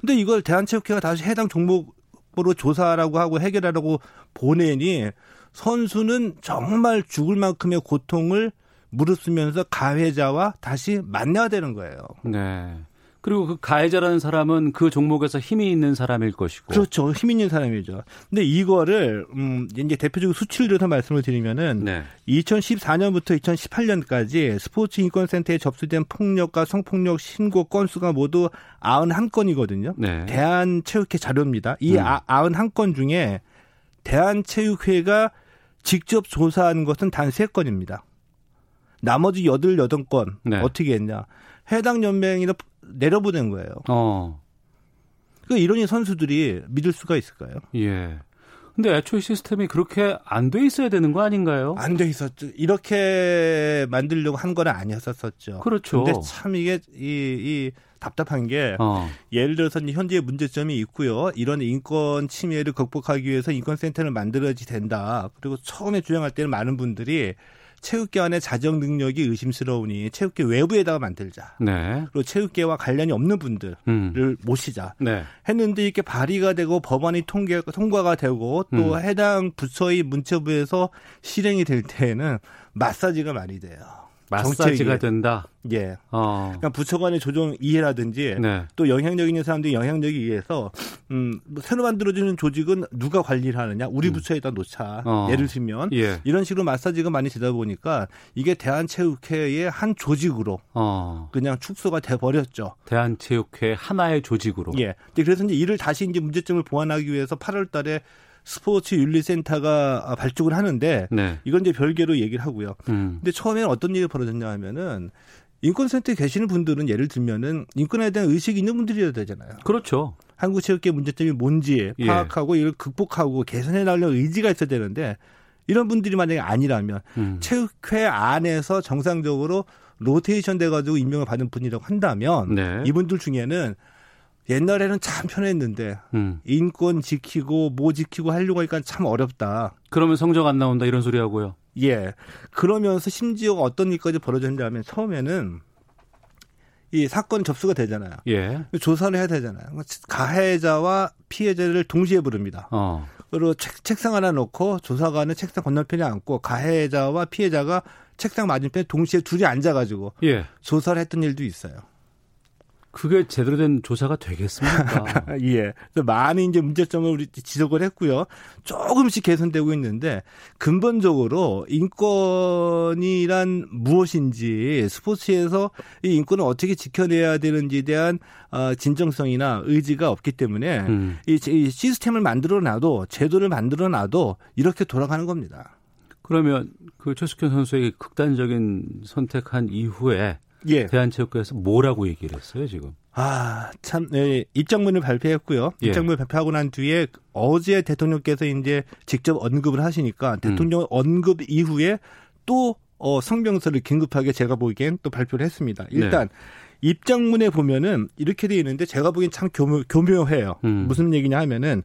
근데 0.00 0.14
이걸 0.14 0.42
대한체육회가 0.42 1.00
다시 1.00 1.24
해당 1.24 1.48
종목으로 1.48 2.54
조사하라고 2.56 3.18
하고 3.18 3.40
해결하라고 3.40 4.00
보내니 4.32 5.10
선수는 5.52 6.36
정말 6.40 7.02
죽을 7.02 7.36
만큼의 7.36 7.80
고통을 7.84 8.52
무릅쓰면서 8.90 9.64
가해자와 9.64 10.54
다시 10.60 11.00
만나야 11.04 11.48
되는 11.48 11.74
거예요. 11.74 11.98
네. 12.24 12.76
그리고 13.20 13.46
그 13.46 13.56
가해자라는 13.60 14.18
사람은 14.18 14.72
그 14.72 14.88
종목에서 14.88 15.38
힘이 15.38 15.70
있는 15.70 15.94
사람일 15.94 16.32
것이고. 16.32 16.68
그렇죠. 16.68 17.12
힘 17.12 17.30
있는 17.30 17.48
사람이죠. 17.48 18.02
근데 18.30 18.42
이거를, 18.42 19.26
음, 19.34 19.68
이제 19.76 19.96
대표적으로 19.96 20.32
수치를 20.32 20.68
들어서 20.68 20.88
말씀을 20.88 21.22
드리면은 21.22 21.84
네. 21.84 22.02
2014년부터 22.28 23.38
2018년까지 23.38 24.58
스포츠 24.58 25.02
인권센터에 25.02 25.58
접수된 25.58 26.04
폭력과 26.08 26.64
성폭력 26.64 27.20
신고 27.20 27.64
건수가 27.64 28.12
모두 28.12 28.48
91건이거든요. 28.80 29.94
네. 29.98 30.24
대한체육회 30.26 31.18
자료입니다. 31.18 31.76
이 31.80 31.96
음. 31.96 32.04
91건 32.04 32.94
중에 32.94 33.42
대한체육회가 34.04 35.30
직접 35.82 36.26
조사한 36.28 36.84
것은 36.84 37.10
단 37.10 37.28
3건입니다. 37.28 38.00
나머지 39.02 39.46
여덟 39.46 39.78
여덟 39.78 40.04
건 40.04 40.38
네. 40.42 40.58
어떻게 40.60 40.94
했냐? 40.94 41.26
해당 41.72 42.02
연맹이나 42.02 42.52
내려보낸 42.82 43.50
거예요. 43.50 43.68
어. 43.88 44.40
그 45.48 45.58
이러니 45.58 45.86
선수들이 45.86 46.62
믿을 46.68 46.92
수가 46.92 47.16
있을까요? 47.16 47.54
예. 47.74 48.18
근데 48.74 48.94
애초에 48.96 49.20
시스템이 49.20 49.66
그렇게 49.66 50.16
안 50.24 50.50
돼 50.50 50.64
있어야 50.64 50.88
되는 50.88 51.12
거 51.12 51.22
아닌가요? 51.22 51.74
안 51.76 51.96
돼 51.96 52.06
있었죠. 52.08 52.46
이렇게 52.56 53.86
만들려고 53.90 54.36
한건 54.36 54.68
아니었었죠. 54.68 55.60
그렇죠. 55.60 56.04
근데 56.04 56.18
참 56.24 56.54
이게 56.56 56.78
이, 56.94 57.00
이 57.00 57.70
답답한 57.98 58.46
게 58.46 58.76
어. 58.78 59.06
예를 59.32 59.56
들어서 59.56 59.80
현재의 59.80 60.22
문제점이 60.22 60.78
있고요. 60.78 61.30
이런 61.34 61.60
인권 61.60 62.28
침해를 62.28 62.72
극복하기 62.72 63.28
위해서 63.28 63.52
인권센터를 63.52 64.10
만들어야 64.12 64.54
된다. 64.54 65.28
그리고 65.40 65.56
처음에 65.58 66.00
주장할 66.00 66.30
때는 66.30 66.48
많은 66.48 66.76
분들이 66.78 67.34
체육계 67.80 68.20
안에 68.20 68.40
자정 68.40 68.78
능력이 68.80 69.22
의심스러우니 69.22 70.10
체육계 70.10 70.44
외부에다가 70.44 70.98
만들자. 70.98 71.56
네. 71.60 72.04
그리고 72.12 72.22
체육계와 72.22 72.76
관련이 72.76 73.12
없는 73.12 73.38
분들을 73.38 73.76
음. 73.88 74.36
모시자. 74.44 74.94
네. 74.98 75.24
했는데 75.48 75.84
이렇게 75.84 76.02
발의가 76.02 76.52
되고 76.52 76.80
법안이 76.80 77.22
통계, 77.26 77.60
통과가 77.60 78.16
되고 78.16 78.64
또 78.70 78.94
음. 78.94 79.00
해당 79.00 79.52
부처의 79.56 80.02
문체부에서 80.02 80.90
실행이 81.22 81.64
될 81.64 81.82
때에는 81.82 82.38
마사지가 82.72 83.32
많이 83.32 83.58
돼요. 83.60 83.99
마사지가. 84.30 84.98
된다. 84.98 85.48
예. 85.72 85.96
어. 86.10 86.46
그러니까 86.46 86.70
부처 86.70 86.98
간의 86.98 87.20
조정 87.20 87.54
이해라든지 87.60 88.36
네. 88.40 88.64
또 88.76 88.88
영향력 88.88 89.28
있는 89.28 89.42
사람들이 89.42 89.74
영향력에 89.74 90.16
의해서 90.16 90.70
음, 91.10 91.40
뭐 91.44 91.62
새로 91.62 91.82
만들어지는 91.82 92.36
조직은 92.36 92.84
누가 92.92 93.20
관리를 93.22 93.58
하느냐 93.58 93.86
우리 93.90 94.10
부처에다 94.10 94.52
놓자 94.52 95.02
음. 95.04 95.08
어. 95.10 95.28
예를 95.30 95.48
들면 95.48 95.90
예. 95.92 96.20
이런 96.24 96.44
식으로 96.44 96.64
마사지가 96.64 97.10
많이 97.10 97.28
되다 97.28 97.52
보니까 97.52 98.06
이게 98.34 98.54
대한체육회의 98.54 99.68
한 99.68 99.94
조직으로 99.96 100.60
어. 100.74 101.28
그냥 101.32 101.58
축소가 101.58 102.00
돼 102.00 102.16
버렸죠. 102.16 102.74
대한체육회 102.86 103.74
하나의 103.76 104.22
조직으로. 104.22 104.72
예. 104.78 104.94
그래서 105.14 105.44
이제 105.44 105.54
이를 105.54 105.76
다시 105.76 106.06
이제 106.08 106.20
문제점을 106.20 106.62
보완하기 106.62 107.12
위해서 107.12 107.36
8월달에 107.36 108.00
스포츠 108.44 108.94
윤리센터가 108.94 110.14
발족을 110.18 110.54
하는데 110.54 111.08
네. 111.10 111.38
이건 111.44 111.60
이제 111.62 111.72
별개로 111.72 112.18
얘기를 112.18 112.44
하고요. 112.44 112.74
음. 112.88 113.18
근데 113.20 113.30
처음에는 113.32 113.68
어떤 113.68 113.94
일이 113.94 114.06
벌어졌냐 114.06 114.48
하면은 114.48 115.10
인권센터에 115.62 116.14
계시는 116.14 116.46
분들은 116.46 116.88
예를 116.88 117.08
들면은 117.08 117.66
인권에 117.74 118.10
대한 118.10 118.30
의식이 118.30 118.58
있는 118.58 118.76
분들이어야 118.76 119.12
되잖아요. 119.12 119.50
그렇죠. 119.64 120.16
한국 120.36 120.62
체육계 120.62 120.90
문제점이 120.90 121.32
뭔지 121.32 121.92
예. 121.98 122.06
파악하고 122.06 122.54
이걸 122.56 122.72
극복하고 122.72 123.42
개선해 123.42 123.84
나가려는 123.84 124.16
의지가 124.16 124.50
있어야 124.50 124.68
되는데 124.68 125.18
이런 125.66 125.86
분들이 125.86 126.16
만약에 126.16 126.40
아니라면 126.40 127.00
음. 127.18 127.36
체육회 127.40 128.06
안에서 128.06 128.80
정상적으로 128.80 129.66
로테이션 129.98 130.56
돼가지고 130.56 130.96
임명을 130.96 131.26
받은 131.26 131.50
분이라고 131.50 131.84
한다면 131.84 132.54
네. 132.54 132.82
이분들 132.86 133.18
중에는 133.18 133.74
옛날에는 134.50 134.98
참 135.00 135.28
편했는데 135.28 135.98
음. 136.14 136.40
인권 136.44 137.00
지키고 137.00 137.70
뭐 137.70 137.92
지키고 137.92 138.32
하려고 138.32 138.60
하니까 138.60 138.80
참 138.80 139.06
어렵다. 139.06 139.74
그러면 139.90 140.16
성적 140.16 140.46
안 140.46 140.58
나온다 140.58 140.86
이런 140.86 141.02
소리 141.02 141.18
하고요. 141.18 141.54
예. 141.80 142.14
그러면서 142.50 143.10
심지어 143.10 143.54
어떤 143.54 143.92
일까지 143.92 144.18
벌어졌냐 144.18 144.64
하면 144.66 144.82
처음에는 144.82 145.60
이 146.92 147.06
사건 147.06 147.44
접수가 147.44 147.74
되잖아요. 147.74 148.10
예. 148.26 148.64
조사를 148.80 149.16
해야 149.16 149.28
되잖아요. 149.28 149.66
가해자와 150.08 151.12
피해자를 151.28 151.84
동시에 151.84 152.20
부릅니다. 152.20 152.66
어. 152.72 153.06
그리고 153.30 153.54
책, 153.54 153.84
책상 153.84 154.16
하나 154.16 154.32
놓고 154.32 154.80
조사관은 154.80 155.36
책상 155.36 155.62
건너편에 155.62 156.02
앉고 156.02 156.40
가해자와 156.40 157.26
피해자가 157.26 157.82
책상 158.16 158.48
맞은편에 158.48 158.86
동시에 158.88 159.20
둘이 159.20 159.44
앉아가지고 159.44 160.14
예. 160.24 160.46
조사를 160.60 161.00
했던 161.00 161.22
일도 161.22 161.44
있어요. 161.44 161.89
그게 162.92 163.26
제대로 163.28 163.56
된 163.56 163.82
조사가 163.82 164.16
되겠습니까? 164.16 165.36
예. 165.42 165.72
그래서 165.92 166.04
많이 166.04 166.44
이제 166.44 166.60
문제점을 166.60 167.08
우리 167.08 167.28
지적을 167.28 167.82
했고요. 167.82 168.24
조금씩 168.64 169.22
개선되고 169.22 169.72
있는데 169.74 170.22
근본적으로 170.58 171.66
인권이란 171.68 173.68
무엇인지 173.70 174.88
스포츠에서 174.88 175.70
이 176.02 176.16
인권을 176.16 176.44
어떻게 176.44 176.74
지켜내야 176.74 177.38
되는지에 177.38 177.82
대한 177.82 178.18
어, 178.50 178.74
진정성이나 178.74 179.62
의지가 179.64 180.10
없기 180.10 180.32
때문에 180.32 180.80
음. 180.80 181.18
이, 181.28 181.38
이 181.46 181.70
시스템을 181.70 182.20
만들어 182.20 182.60
놔도 182.60 183.06
제도를 183.06 183.48
만들어 183.48 183.88
놔도 183.88 184.36
이렇게 184.56 184.84
돌아가는 184.84 185.26
겁니다. 185.26 185.76
그러면 186.22 186.72
그 186.96 187.14
최숙현 187.14 187.50
선수의 187.50 187.92
극단적인 187.98 189.02
선택한 189.04 189.68
이후에 189.70 190.38
예. 190.66 190.86
대한체육회에서 190.86 191.54
뭐라고 191.54 192.08
얘기를 192.08 192.36
했어요 192.36 192.66
지금? 192.66 192.94
아, 193.12 193.70
참, 193.82 194.08
네, 194.10 194.44
입장문을 194.54 195.00
발표했고요. 195.00 195.72
예. 195.82 195.88
입장문을 195.88 196.16
발표하고 196.16 196.52
난 196.52 196.70
뒤에 196.70 197.06
어제 197.32 197.82
대통령께서 197.82 198.44
이제 198.44 198.84
직접 199.06 199.36
언급을 199.36 199.82
하시니까 199.82 200.36
대통령 200.36 200.86
언급 200.90 201.38
이후에 201.48 201.98
또 202.46 202.76
어, 202.98 203.20
성명서를 203.20 203.80
긴급하게 203.80 204.32
제가 204.32 204.56
보기엔 204.56 204.98
또 205.02 205.10
발표를 205.10 205.44
했습니다. 205.44 205.86
일단 205.90 206.28
입장문에 206.82 207.50
보면은 207.50 208.08
이렇게 208.16 208.46
돼 208.46 208.56
있는데 208.56 208.84
제가 208.84 209.10
보기엔 209.10 209.30
참 209.30 209.48
교묘, 209.52 209.84
교묘해요. 209.88 210.56
음. 210.64 210.86
무슨 210.86 211.12
얘기냐 211.14 211.38
하면은 211.40 211.82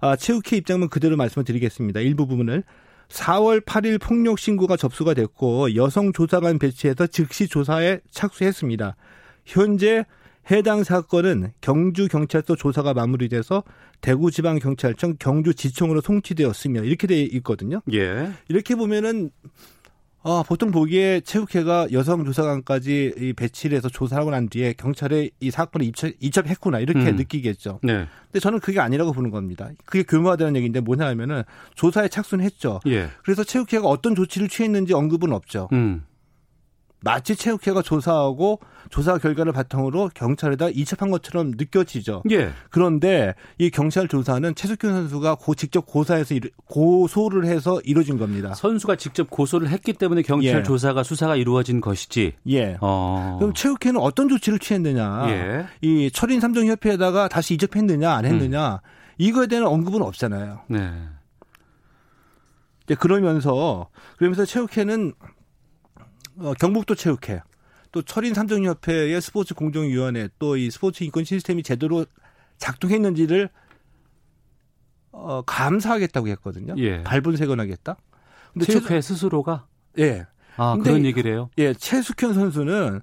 아, 0.00 0.16
체육회 0.16 0.56
입장문 0.56 0.88
그대로 0.88 1.16
말씀을 1.16 1.44
드리겠습니다. 1.44 2.00
일부 2.00 2.26
부분을 2.26 2.64
4월 3.12 3.60
8일 3.64 4.00
폭력 4.00 4.38
신고가 4.38 4.76
접수가 4.76 5.14
됐고 5.14 5.76
여성 5.76 6.12
조사관 6.12 6.58
배치해서 6.58 7.06
즉시 7.06 7.46
조사에 7.46 8.00
착수했습니다. 8.10 8.96
현재 9.44 10.04
해당 10.50 10.82
사건은 10.82 11.52
경주 11.60 12.08
경찰서 12.08 12.56
조사가 12.56 12.94
마무리돼서 12.94 13.62
대구지방경찰청 14.00 15.16
경주지청으로 15.18 16.00
송치되었으며 16.00 16.82
이렇게 16.82 17.06
돼 17.06 17.20
있거든요. 17.20 17.80
예. 17.92 18.32
이렇게 18.48 18.74
보면은 18.74 19.30
아, 20.24 20.44
보통 20.46 20.70
보기에 20.70 21.20
체육회가 21.20 21.88
여성 21.92 22.24
조사관까지 22.24 23.14
이 23.18 23.32
배치를 23.32 23.76
해서 23.76 23.88
조사하고 23.88 24.30
난 24.30 24.48
뒤에 24.48 24.72
경찰에 24.74 25.30
이 25.40 25.50
사건을 25.50 25.86
입첩, 25.86 26.12
입첩했구나 26.20 26.78
이렇게 26.78 27.10
음. 27.10 27.16
느끼겠죠. 27.16 27.80
네. 27.82 28.06
근데 28.26 28.40
저는 28.40 28.60
그게 28.60 28.78
아니라고 28.80 29.12
보는 29.12 29.30
겁니다. 29.30 29.70
그게 29.84 30.04
교묘하다는 30.04 30.56
얘기인데 30.56 30.80
뭐냐 30.80 31.06
하면은 31.06 31.42
조사에 31.74 32.08
착수는 32.08 32.44
했죠. 32.44 32.80
예. 32.86 33.08
그래서 33.24 33.42
체육회가 33.42 33.86
어떤 33.86 34.14
조치를 34.14 34.48
취했는지 34.48 34.94
언급은 34.94 35.32
없죠. 35.32 35.68
음. 35.72 36.04
마치 37.04 37.34
체육회가 37.36 37.82
조사하고 37.82 38.60
조사 38.90 39.18
결과를 39.18 39.52
바탕으로 39.52 40.10
경찰에다 40.14 40.68
이첩한 40.68 41.10
것처럼 41.10 41.52
느껴지죠. 41.56 42.22
예. 42.30 42.52
그런데 42.70 43.34
이 43.58 43.70
경찰 43.70 44.06
조사는 44.08 44.54
최석균 44.54 44.92
선수가 44.92 45.36
고 45.36 45.54
직접 45.54 45.86
고사해서 45.86 46.34
이루- 46.34 46.50
고소를 46.66 47.44
해서 47.46 47.80
이루어진 47.84 48.18
겁니다. 48.18 48.54
선수가 48.54 48.96
직접 48.96 49.30
고소를 49.30 49.68
했기 49.68 49.92
때문에 49.92 50.22
경찰 50.22 50.58
예. 50.58 50.62
조사가 50.62 51.02
수사가 51.02 51.36
이루어진 51.36 51.80
것이지. 51.80 52.34
예. 52.48 52.76
어. 52.80 53.36
그럼 53.40 53.54
체육회는 53.54 54.00
어떤 54.00 54.28
조치를 54.28 54.58
취했느냐? 54.58 55.28
예. 55.30 55.66
이 55.80 56.10
철인 56.12 56.40
삼정협회에다가 56.40 57.28
다시 57.28 57.54
이첩했느냐 57.54 58.12
안 58.12 58.24
했느냐? 58.24 58.80
이거에 59.18 59.46
대한 59.46 59.66
언급은 59.66 60.02
없잖아요. 60.02 60.60
네. 60.68 60.90
그러면서 62.98 63.88
그러면서 64.18 64.44
체육회는 64.44 65.14
어, 66.38 66.54
경북도 66.54 66.94
체육회 66.94 67.40
또 67.92 68.02
철인 68.02 68.32
삼정협회의 68.34 69.20
스포츠 69.20 69.54
공정위원회 69.54 70.28
또 70.38 70.56
이 70.56 70.70
스포츠 70.70 71.04
인권 71.04 71.24
시스템이 71.24 71.62
제대로 71.62 72.06
작동했는지를 72.58 73.48
어, 75.12 75.42
감사하겠다고 75.42 76.28
했거든요. 76.28 76.74
예. 76.78 77.02
발본색원하겠다. 77.02 77.96
근데 78.52 78.66
최, 78.66 78.72
체육회 78.72 79.00
스스로가 79.00 79.66
예, 79.98 80.26
아 80.56 80.76
그런 80.82 81.02
이- 81.02 81.06
얘기를 81.06 81.30
해요. 81.32 81.50
예, 81.58 81.74
최숙현 81.74 82.32
선수는 82.34 83.00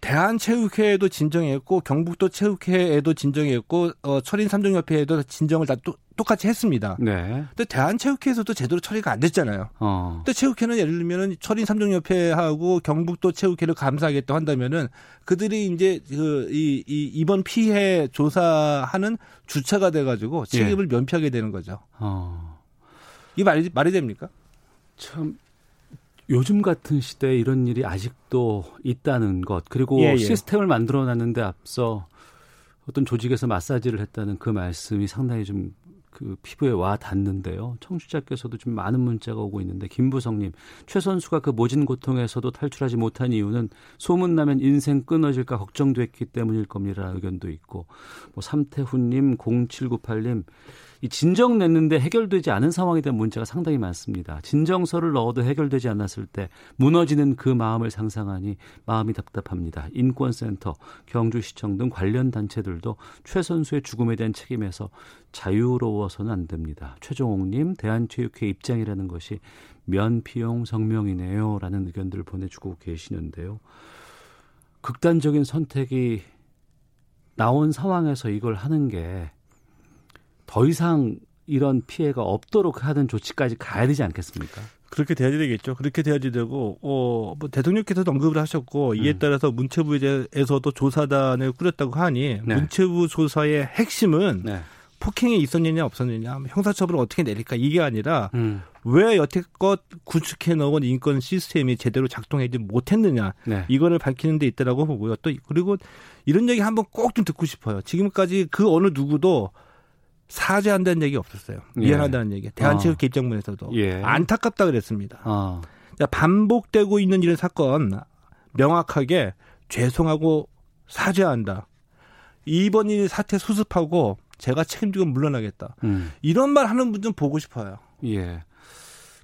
대한체육회에도 0.00 1.08
진정했고 1.08 1.80
경북도 1.80 2.28
체육회에도 2.28 3.14
진정했고 3.14 3.92
어, 4.02 4.20
철인 4.20 4.48
삼정협회에도 4.48 5.22
진정을 5.24 5.66
다 5.66 5.74
또- 5.84 5.94
똑같이 6.16 6.48
했습니다. 6.48 6.96
네. 6.98 7.44
근데 7.50 7.64
대한체육회에서도 7.64 8.52
제대로 8.54 8.80
처리가 8.80 9.12
안 9.12 9.20
됐잖아요. 9.20 9.68
어. 9.78 10.14
근데 10.24 10.32
체육회는 10.32 10.76
예를 10.78 10.92
들면은 10.98 11.36
철인 11.38 11.64
삼정협회하고 11.64 12.80
경북도 12.80 13.32
체육회를 13.32 13.74
감사하겠다고 13.74 14.34
한다면은 14.36 14.88
그들이 15.24 15.66
이제 15.66 16.00
그이 16.08 16.82
이, 16.86 17.10
이번 17.14 17.44
피해 17.44 18.08
조사하는 18.08 19.16
주체가 19.46 19.90
돼가지고 19.90 20.46
책임을 20.46 20.86
면피하게 20.88 21.30
되는 21.30 21.52
거죠. 21.52 21.78
어. 21.98 22.58
이 23.36 23.44
말이 23.44 23.70
말이 23.72 23.92
됩니까? 23.92 24.28
참 24.96 25.38
요즘 26.30 26.62
같은 26.62 27.00
시대에 27.00 27.36
이런 27.38 27.66
일이 27.66 27.84
아직도 27.84 28.64
있다는 28.84 29.40
것 29.42 29.64
그리고 29.68 30.00
예, 30.00 30.12
예. 30.12 30.16
시스템을 30.16 30.66
만들어 30.66 31.04
놨는데 31.04 31.40
앞서 31.40 32.06
어떤 32.88 33.04
조직에서 33.04 33.46
마사지를 33.46 34.00
했다는 34.00 34.38
그 34.38 34.50
말씀이 34.50 35.06
상당히 35.06 35.44
좀 35.44 35.72
그 36.18 36.36
피부에 36.42 36.70
와 36.70 36.96
닿는데요. 36.96 37.76
청취자께서도 37.78 38.56
좀 38.56 38.74
많은 38.74 38.98
문자가 38.98 39.40
오고 39.40 39.60
있는데 39.60 39.86
김부성님 39.86 40.50
최 40.86 40.98
선수가 40.98 41.38
그 41.38 41.50
모진 41.50 41.84
고통에서도 41.84 42.50
탈출하지 42.50 42.96
못한 42.96 43.32
이유는 43.32 43.68
소문 43.98 44.34
나면 44.34 44.58
인생 44.58 45.04
끊어질까 45.04 45.58
걱정됐기 45.58 46.24
때문일 46.26 46.66
겁니다. 46.66 47.12
의견도 47.14 47.50
있고 47.50 47.86
뭐 48.34 48.42
삼태훈님 48.42 49.36
0798님 49.36 50.42
이 51.00 51.08
진정 51.08 51.58
냈는데 51.58 52.00
해결되지 52.00 52.50
않은 52.50 52.70
상황에 52.70 53.00
대한 53.00 53.16
문제가 53.16 53.44
상당히 53.44 53.78
많습니다. 53.78 54.40
진정서를 54.42 55.12
넣어도 55.12 55.44
해결되지 55.44 55.88
않았을 55.88 56.26
때 56.26 56.48
무너지는 56.76 57.36
그 57.36 57.48
마음을 57.48 57.90
상상하니 57.90 58.56
마음이 58.84 59.12
답답합니다. 59.12 59.88
인권센터, 59.92 60.74
경주시청 61.06 61.78
등 61.78 61.88
관련 61.88 62.30
단체들도 62.30 62.96
최 63.24 63.42
선수의 63.42 63.82
죽음에 63.82 64.16
대한 64.16 64.32
책임에서 64.32 64.90
자유로워서는 65.30 66.32
안 66.32 66.46
됩니다. 66.48 66.96
최종옥님, 67.00 67.74
대한체육회 67.74 68.48
입장이라는 68.48 69.06
것이 69.08 69.38
면피용 69.84 70.64
성명이네요. 70.64 71.58
라는 71.60 71.86
의견들을 71.86 72.24
보내주고 72.24 72.76
계시는데요. 72.80 73.60
극단적인 74.80 75.44
선택이 75.44 76.22
나온 77.36 77.70
상황에서 77.70 78.30
이걸 78.30 78.54
하는 78.54 78.88
게 78.88 79.30
더 80.48 80.66
이상 80.66 81.16
이런 81.46 81.82
피해가 81.86 82.22
없도록 82.22 82.84
하는 82.84 83.06
조치까지 83.06 83.56
가야 83.58 83.86
되지 83.86 84.02
않겠습니까? 84.02 84.60
그렇게 84.90 85.14
돼야지 85.14 85.38
되겠죠. 85.38 85.74
그렇게 85.74 86.02
돼야지 86.02 86.30
되고, 86.32 86.78
어, 86.82 87.34
뭐 87.38 87.48
대통령께서도 87.50 88.10
언급을 88.10 88.40
하셨고, 88.40 88.94
이에 88.94 89.12
음. 89.12 89.18
따라서 89.18 89.50
문체부에서도 89.52 90.70
조사단을 90.72 91.52
꾸렸다고 91.52 91.92
하니, 91.92 92.40
네. 92.42 92.54
문체부 92.54 93.08
조사의 93.08 93.66
핵심은 93.66 94.42
네. 94.44 94.62
폭행이 94.98 95.38
있었느냐 95.38 95.84
없었느냐, 95.84 96.38
형사처벌을 96.48 96.98
어떻게 96.98 97.22
내릴까 97.22 97.56
이게 97.56 97.80
아니라 97.80 98.30
음. 98.34 98.62
왜 98.84 99.16
여태껏 99.16 99.80
구축해 100.04 100.54
놓은 100.54 100.82
인권 100.82 101.20
시스템이 101.20 101.76
제대로 101.76 102.08
작동하지 102.08 102.58
못했느냐 102.58 103.34
네. 103.46 103.64
이거를 103.68 103.98
밝히는 103.98 104.38
데 104.38 104.46
있다라고 104.46 104.86
보고요. 104.86 105.16
또 105.16 105.30
그리고 105.46 105.76
이런 106.24 106.48
얘기 106.48 106.60
한번 106.60 106.84
꼭 106.90 107.14
좀 107.14 107.24
듣고 107.24 107.46
싶어요. 107.46 107.80
지금까지 107.82 108.48
그 108.50 108.68
어느 108.68 108.88
누구도 108.92 109.50
사죄한다는 110.28 111.02
얘기 111.02 111.16
없었어요. 111.16 111.60
예. 111.76 111.80
미안하다는 111.80 112.32
얘기. 112.32 112.50
대한체육회 112.50 112.98
어. 113.02 113.06
입장문에서도 113.06 113.70
예. 113.74 114.02
안타깝다 114.02 114.66
그랬습니다. 114.66 115.18
어. 115.24 115.62
반복되고 116.10 117.00
있는 117.00 117.22
이런 117.22 117.34
사건 117.36 118.00
명확하게 118.52 119.34
죄송하고 119.68 120.48
사죄한다. 120.86 121.66
이번 122.44 122.88
일 122.90 123.08
사태 123.08 123.36
수습하고 123.38 124.18
제가 124.38 124.64
책임지고 124.64 125.04
물러나겠다. 125.06 125.74
음. 125.84 126.12
이런 126.22 126.50
말 126.50 126.66
하는 126.66 126.92
분 126.92 127.02
좀 127.02 127.12
보고 127.12 127.38
싶어요. 127.38 127.78
예. 128.04 128.42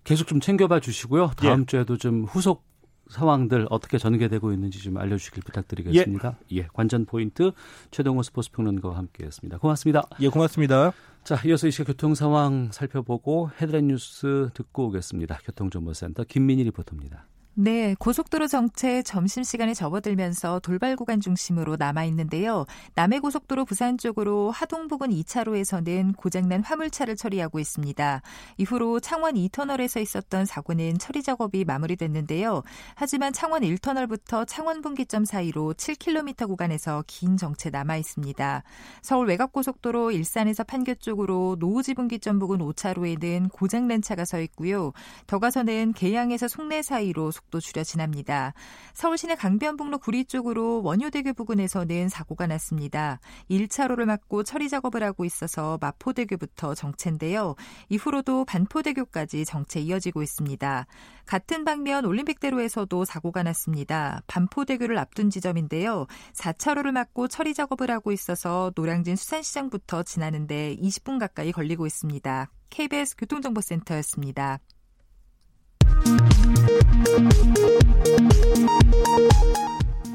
계속 0.02 0.26
좀 0.26 0.40
챙겨봐 0.40 0.80
주시고요. 0.80 1.30
다음 1.36 1.60
예. 1.62 1.64
주에도 1.66 1.96
좀 1.96 2.24
후속 2.24 2.64
상황들 3.08 3.66
어떻게 3.70 3.98
전개되고 3.98 4.52
있는지 4.52 4.80
좀 4.80 4.96
알려주시길 4.96 5.42
부탁드리겠습니다. 5.42 6.36
예. 6.52 6.56
예. 6.56 6.68
관전 6.72 7.06
포인트 7.06 7.52
최동호 7.90 8.22
스포츠 8.22 8.50
평론가와 8.50 8.96
함께했습니다. 8.96 9.58
고맙습니다. 9.58 10.02
예, 10.20 10.28
고맙습니다. 10.28 10.92
자, 11.22 11.40
이어서 11.46 11.66
이 11.66 11.70
시각 11.70 11.86
교통 11.88 12.14
상황 12.14 12.70
살펴보고 12.72 13.50
헤드라인 13.60 13.88
뉴스 13.88 14.50
듣고 14.54 14.88
오겠습니다. 14.88 15.38
교통정보센터 15.44 16.24
김민희 16.24 16.64
리포터입니다. 16.64 17.26
네, 17.56 17.94
고속도로 18.00 18.48
정체 18.48 19.04
점심시간에 19.04 19.74
접어들면서 19.74 20.58
돌발 20.58 20.96
구간 20.96 21.20
중심으로 21.20 21.76
남아 21.76 22.02
있는데요. 22.06 22.66
남해고속도로 22.96 23.64
부산 23.64 23.96
쪽으로 23.96 24.50
하동 24.50 24.88
부근 24.88 25.10
2차로에서는 25.10 26.16
고장난 26.16 26.64
화물차를 26.64 27.14
처리하고 27.14 27.60
있습니다. 27.60 28.22
이후로 28.56 28.98
창원 28.98 29.34
2터널에서 29.36 30.02
있었던 30.02 30.46
사고는 30.46 30.98
처리 30.98 31.22
작업이 31.22 31.64
마무리됐는데요. 31.64 32.64
하지만 32.96 33.32
창원 33.32 33.62
1터널부터 33.62 34.48
창원 34.48 34.82
분기점 34.82 35.24
사이로 35.24 35.74
7km 35.74 36.48
구간에서 36.48 37.04
긴 37.06 37.36
정체 37.36 37.70
남아 37.70 37.98
있습니다. 37.98 38.64
서울 39.00 39.28
외곽고속도로 39.28 40.10
일산에서 40.10 40.64
판교 40.64 40.96
쪽으로 40.96 41.54
노우지 41.60 41.94
분기점 41.94 42.40
부근 42.40 42.58
5차로에는 42.58 43.52
고장난 43.52 44.02
차가 44.02 44.24
서 44.24 44.40
있고요. 44.40 44.92
더 45.28 45.38
가서는 45.38 45.92
계양에서 45.92 46.48
송내 46.48 46.82
사이로 46.82 47.30
속도 47.44 47.60
줄여 47.60 47.84
지납니다. 47.84 48.52
서울시내 48.94 49.34
강변북로 49.34 49.98
구리 49.98 50.24
쪽으로 50.24 50.82
원효대교 50.82 51.34
부근에서는 51.34 52.08
사고가 52.08 52.46
났습니다. 52.46 53.20
1차로를 53.50 54.04
막고 54.04 54.42
처리 54.42 54.68
작업을 54.68 55.02
하고 55.02 55.24
있어서 55.24 55.78
마포대교부터 55.80 56.74
정체인데요. 56.74 57.54
이후로도 57.88 58.44
반포대교까지 58.44 59.44
정체 59.44 59.80
이어지고 59.80 60.22
있습니다. 60.22 60.86
같은 61.26 61.64
방면 61.64 62.04
올림픽대로에서도 62.04 63.04
사고가 63.04 63.42
났습니다. 63.42 64.20
반포대교를 64.26 64.98
앞둔 64.98 65.30
지점인데요. 65.30 66.06
4차로를 66.34 66.92
막고 66.92 67.28
처리 67.28 67.54
작업을 67.54 67.90
하고 67.90 68.12
있어서 68.12 68.72
노량진 68.74 69.16
수산시장부터 69.16 70.02
지나는데 70.02 70.76
20분 70.76 71.18
가까이 71.18 71.52
걸리고 71.52 71.86
있습니다. 71.86 72.50
KBS 72.70 73.16
교통정보센터였습니다. 73.16 74.58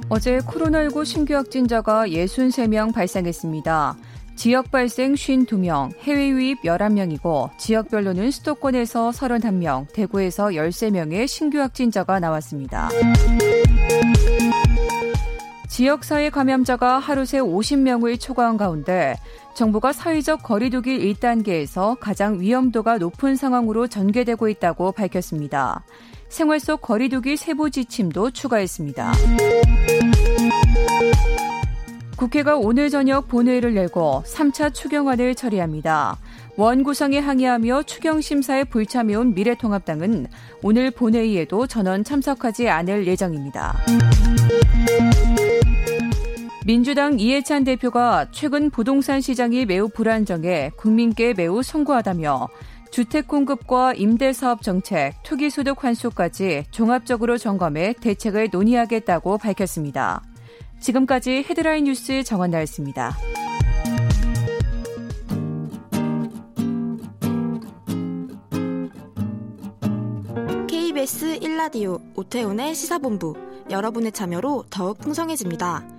어제 0.09 0.39
코로나19 0.39 1.05
신규 1.05 1.35
확진자가 1.35 2.07
63명 2.07 2.93
발생했습니다. 2.93 3.95
지역 4.35 4.71
발생 4.71 5.15
52명, 5.15 5.91
해외 6.01 6.29
유입 6.29 6.61
11명이고 6.63 7.49
지역별로는 7.57 8.31
수도권에서 8.31 9.11
31명, 9.11 9.91
대구에서 9.93 10.47
13명의 10.47 11.27
신규 11.27 11.59
확진자가 11.59 12.19
나왔습니다. 12.19 12.89
지역사회 15.67 16.29
감염자가 16.29 16.99
하루 16.99 17.25
새 17.25 17.39
50명을 17.39 18.19
초과한 18.19 18.57
가운데 18.57 19.15
정부가 19.59 19.91
사회적 19.91 20.41
거리두기 20.41 20.97
1단계에서 21.15 21.99
가장 21.99 22.39
위험도가 22.39 22.97
높은 22.97 23.35
상황으로 23.35 23.87
전개되고 23.87 24.47
있다고 24.47 24.93
밝혔습니다. 24.93 25.83
생활 26.29 26.61
속 26.61 26.81
거리두기 26.81 27.35
세부 27.35 27.69
지침도 27.69 28.31
추가했습니다. 28.31 29.11
국회가 32.15 32.55
오늘 32.55 32.89
저녁 32.89 33.27
본회의를 33.27 33.75
열고 33.75 34.23
3차 34.25 34.73
추경안을 34.73 35.35
처리합니다. 35.35 36.17
원 36.55 36.83
구성에 36.83 37.19
항의하며 37.19 37.83
추경 37.83 38.21
심사에 38.21 38.63
불참해온 38.63 39.33
미래통합당은 39.33 40.27
오늘 40.63 40.89
본회의에도 40.89 41.67
전원 41.67 42.05
참석하지 42.05 42.69
않을 42.69 43.07
예정입니다. 43.07 43.75
민주당 46.69 47.19
이해찬 47.19 47.63
대표가 47.63 48.27
최근 48.29 48.69
부동산 48.69 49.21
시장이 49.21 49.65
매우 49.65 49.89
불안정해 49.89 50.69
국민께 50.77 51.33
매우 51.33 51.63
송구하다며 51.63 52.47
주택 52.91 53.27
공급과 53.27 53.95
임대 53.95 54.33
사업 54.33 54.61
정책, 54.61 55.15
투기 55.23 55.49
소득 55.49 55.83
환수까지 55.83 56.65
종합적으로 56.69 57.39
점검해 57.39 57.93
대책을 57.93 58.49
논의하겠다고 58.51 59.39
밝혔습니다. 59.39 60.21
지금까지 60.79 61.43
헤드라인 61.49 61.85
뉴스 61.85 62.21
정원 62.23 62.51
나였습니다. 62.51 63.17
KBS 70.67 71.39
1라디오 71.39 71.99
오태훈의 72.15 72.75
시사본부 72.75 73.33
여러분의 73.71 74.11
참여로 74.11 74.65
더욱 74.69 74.99
풍성해집니다. 74.99 75.98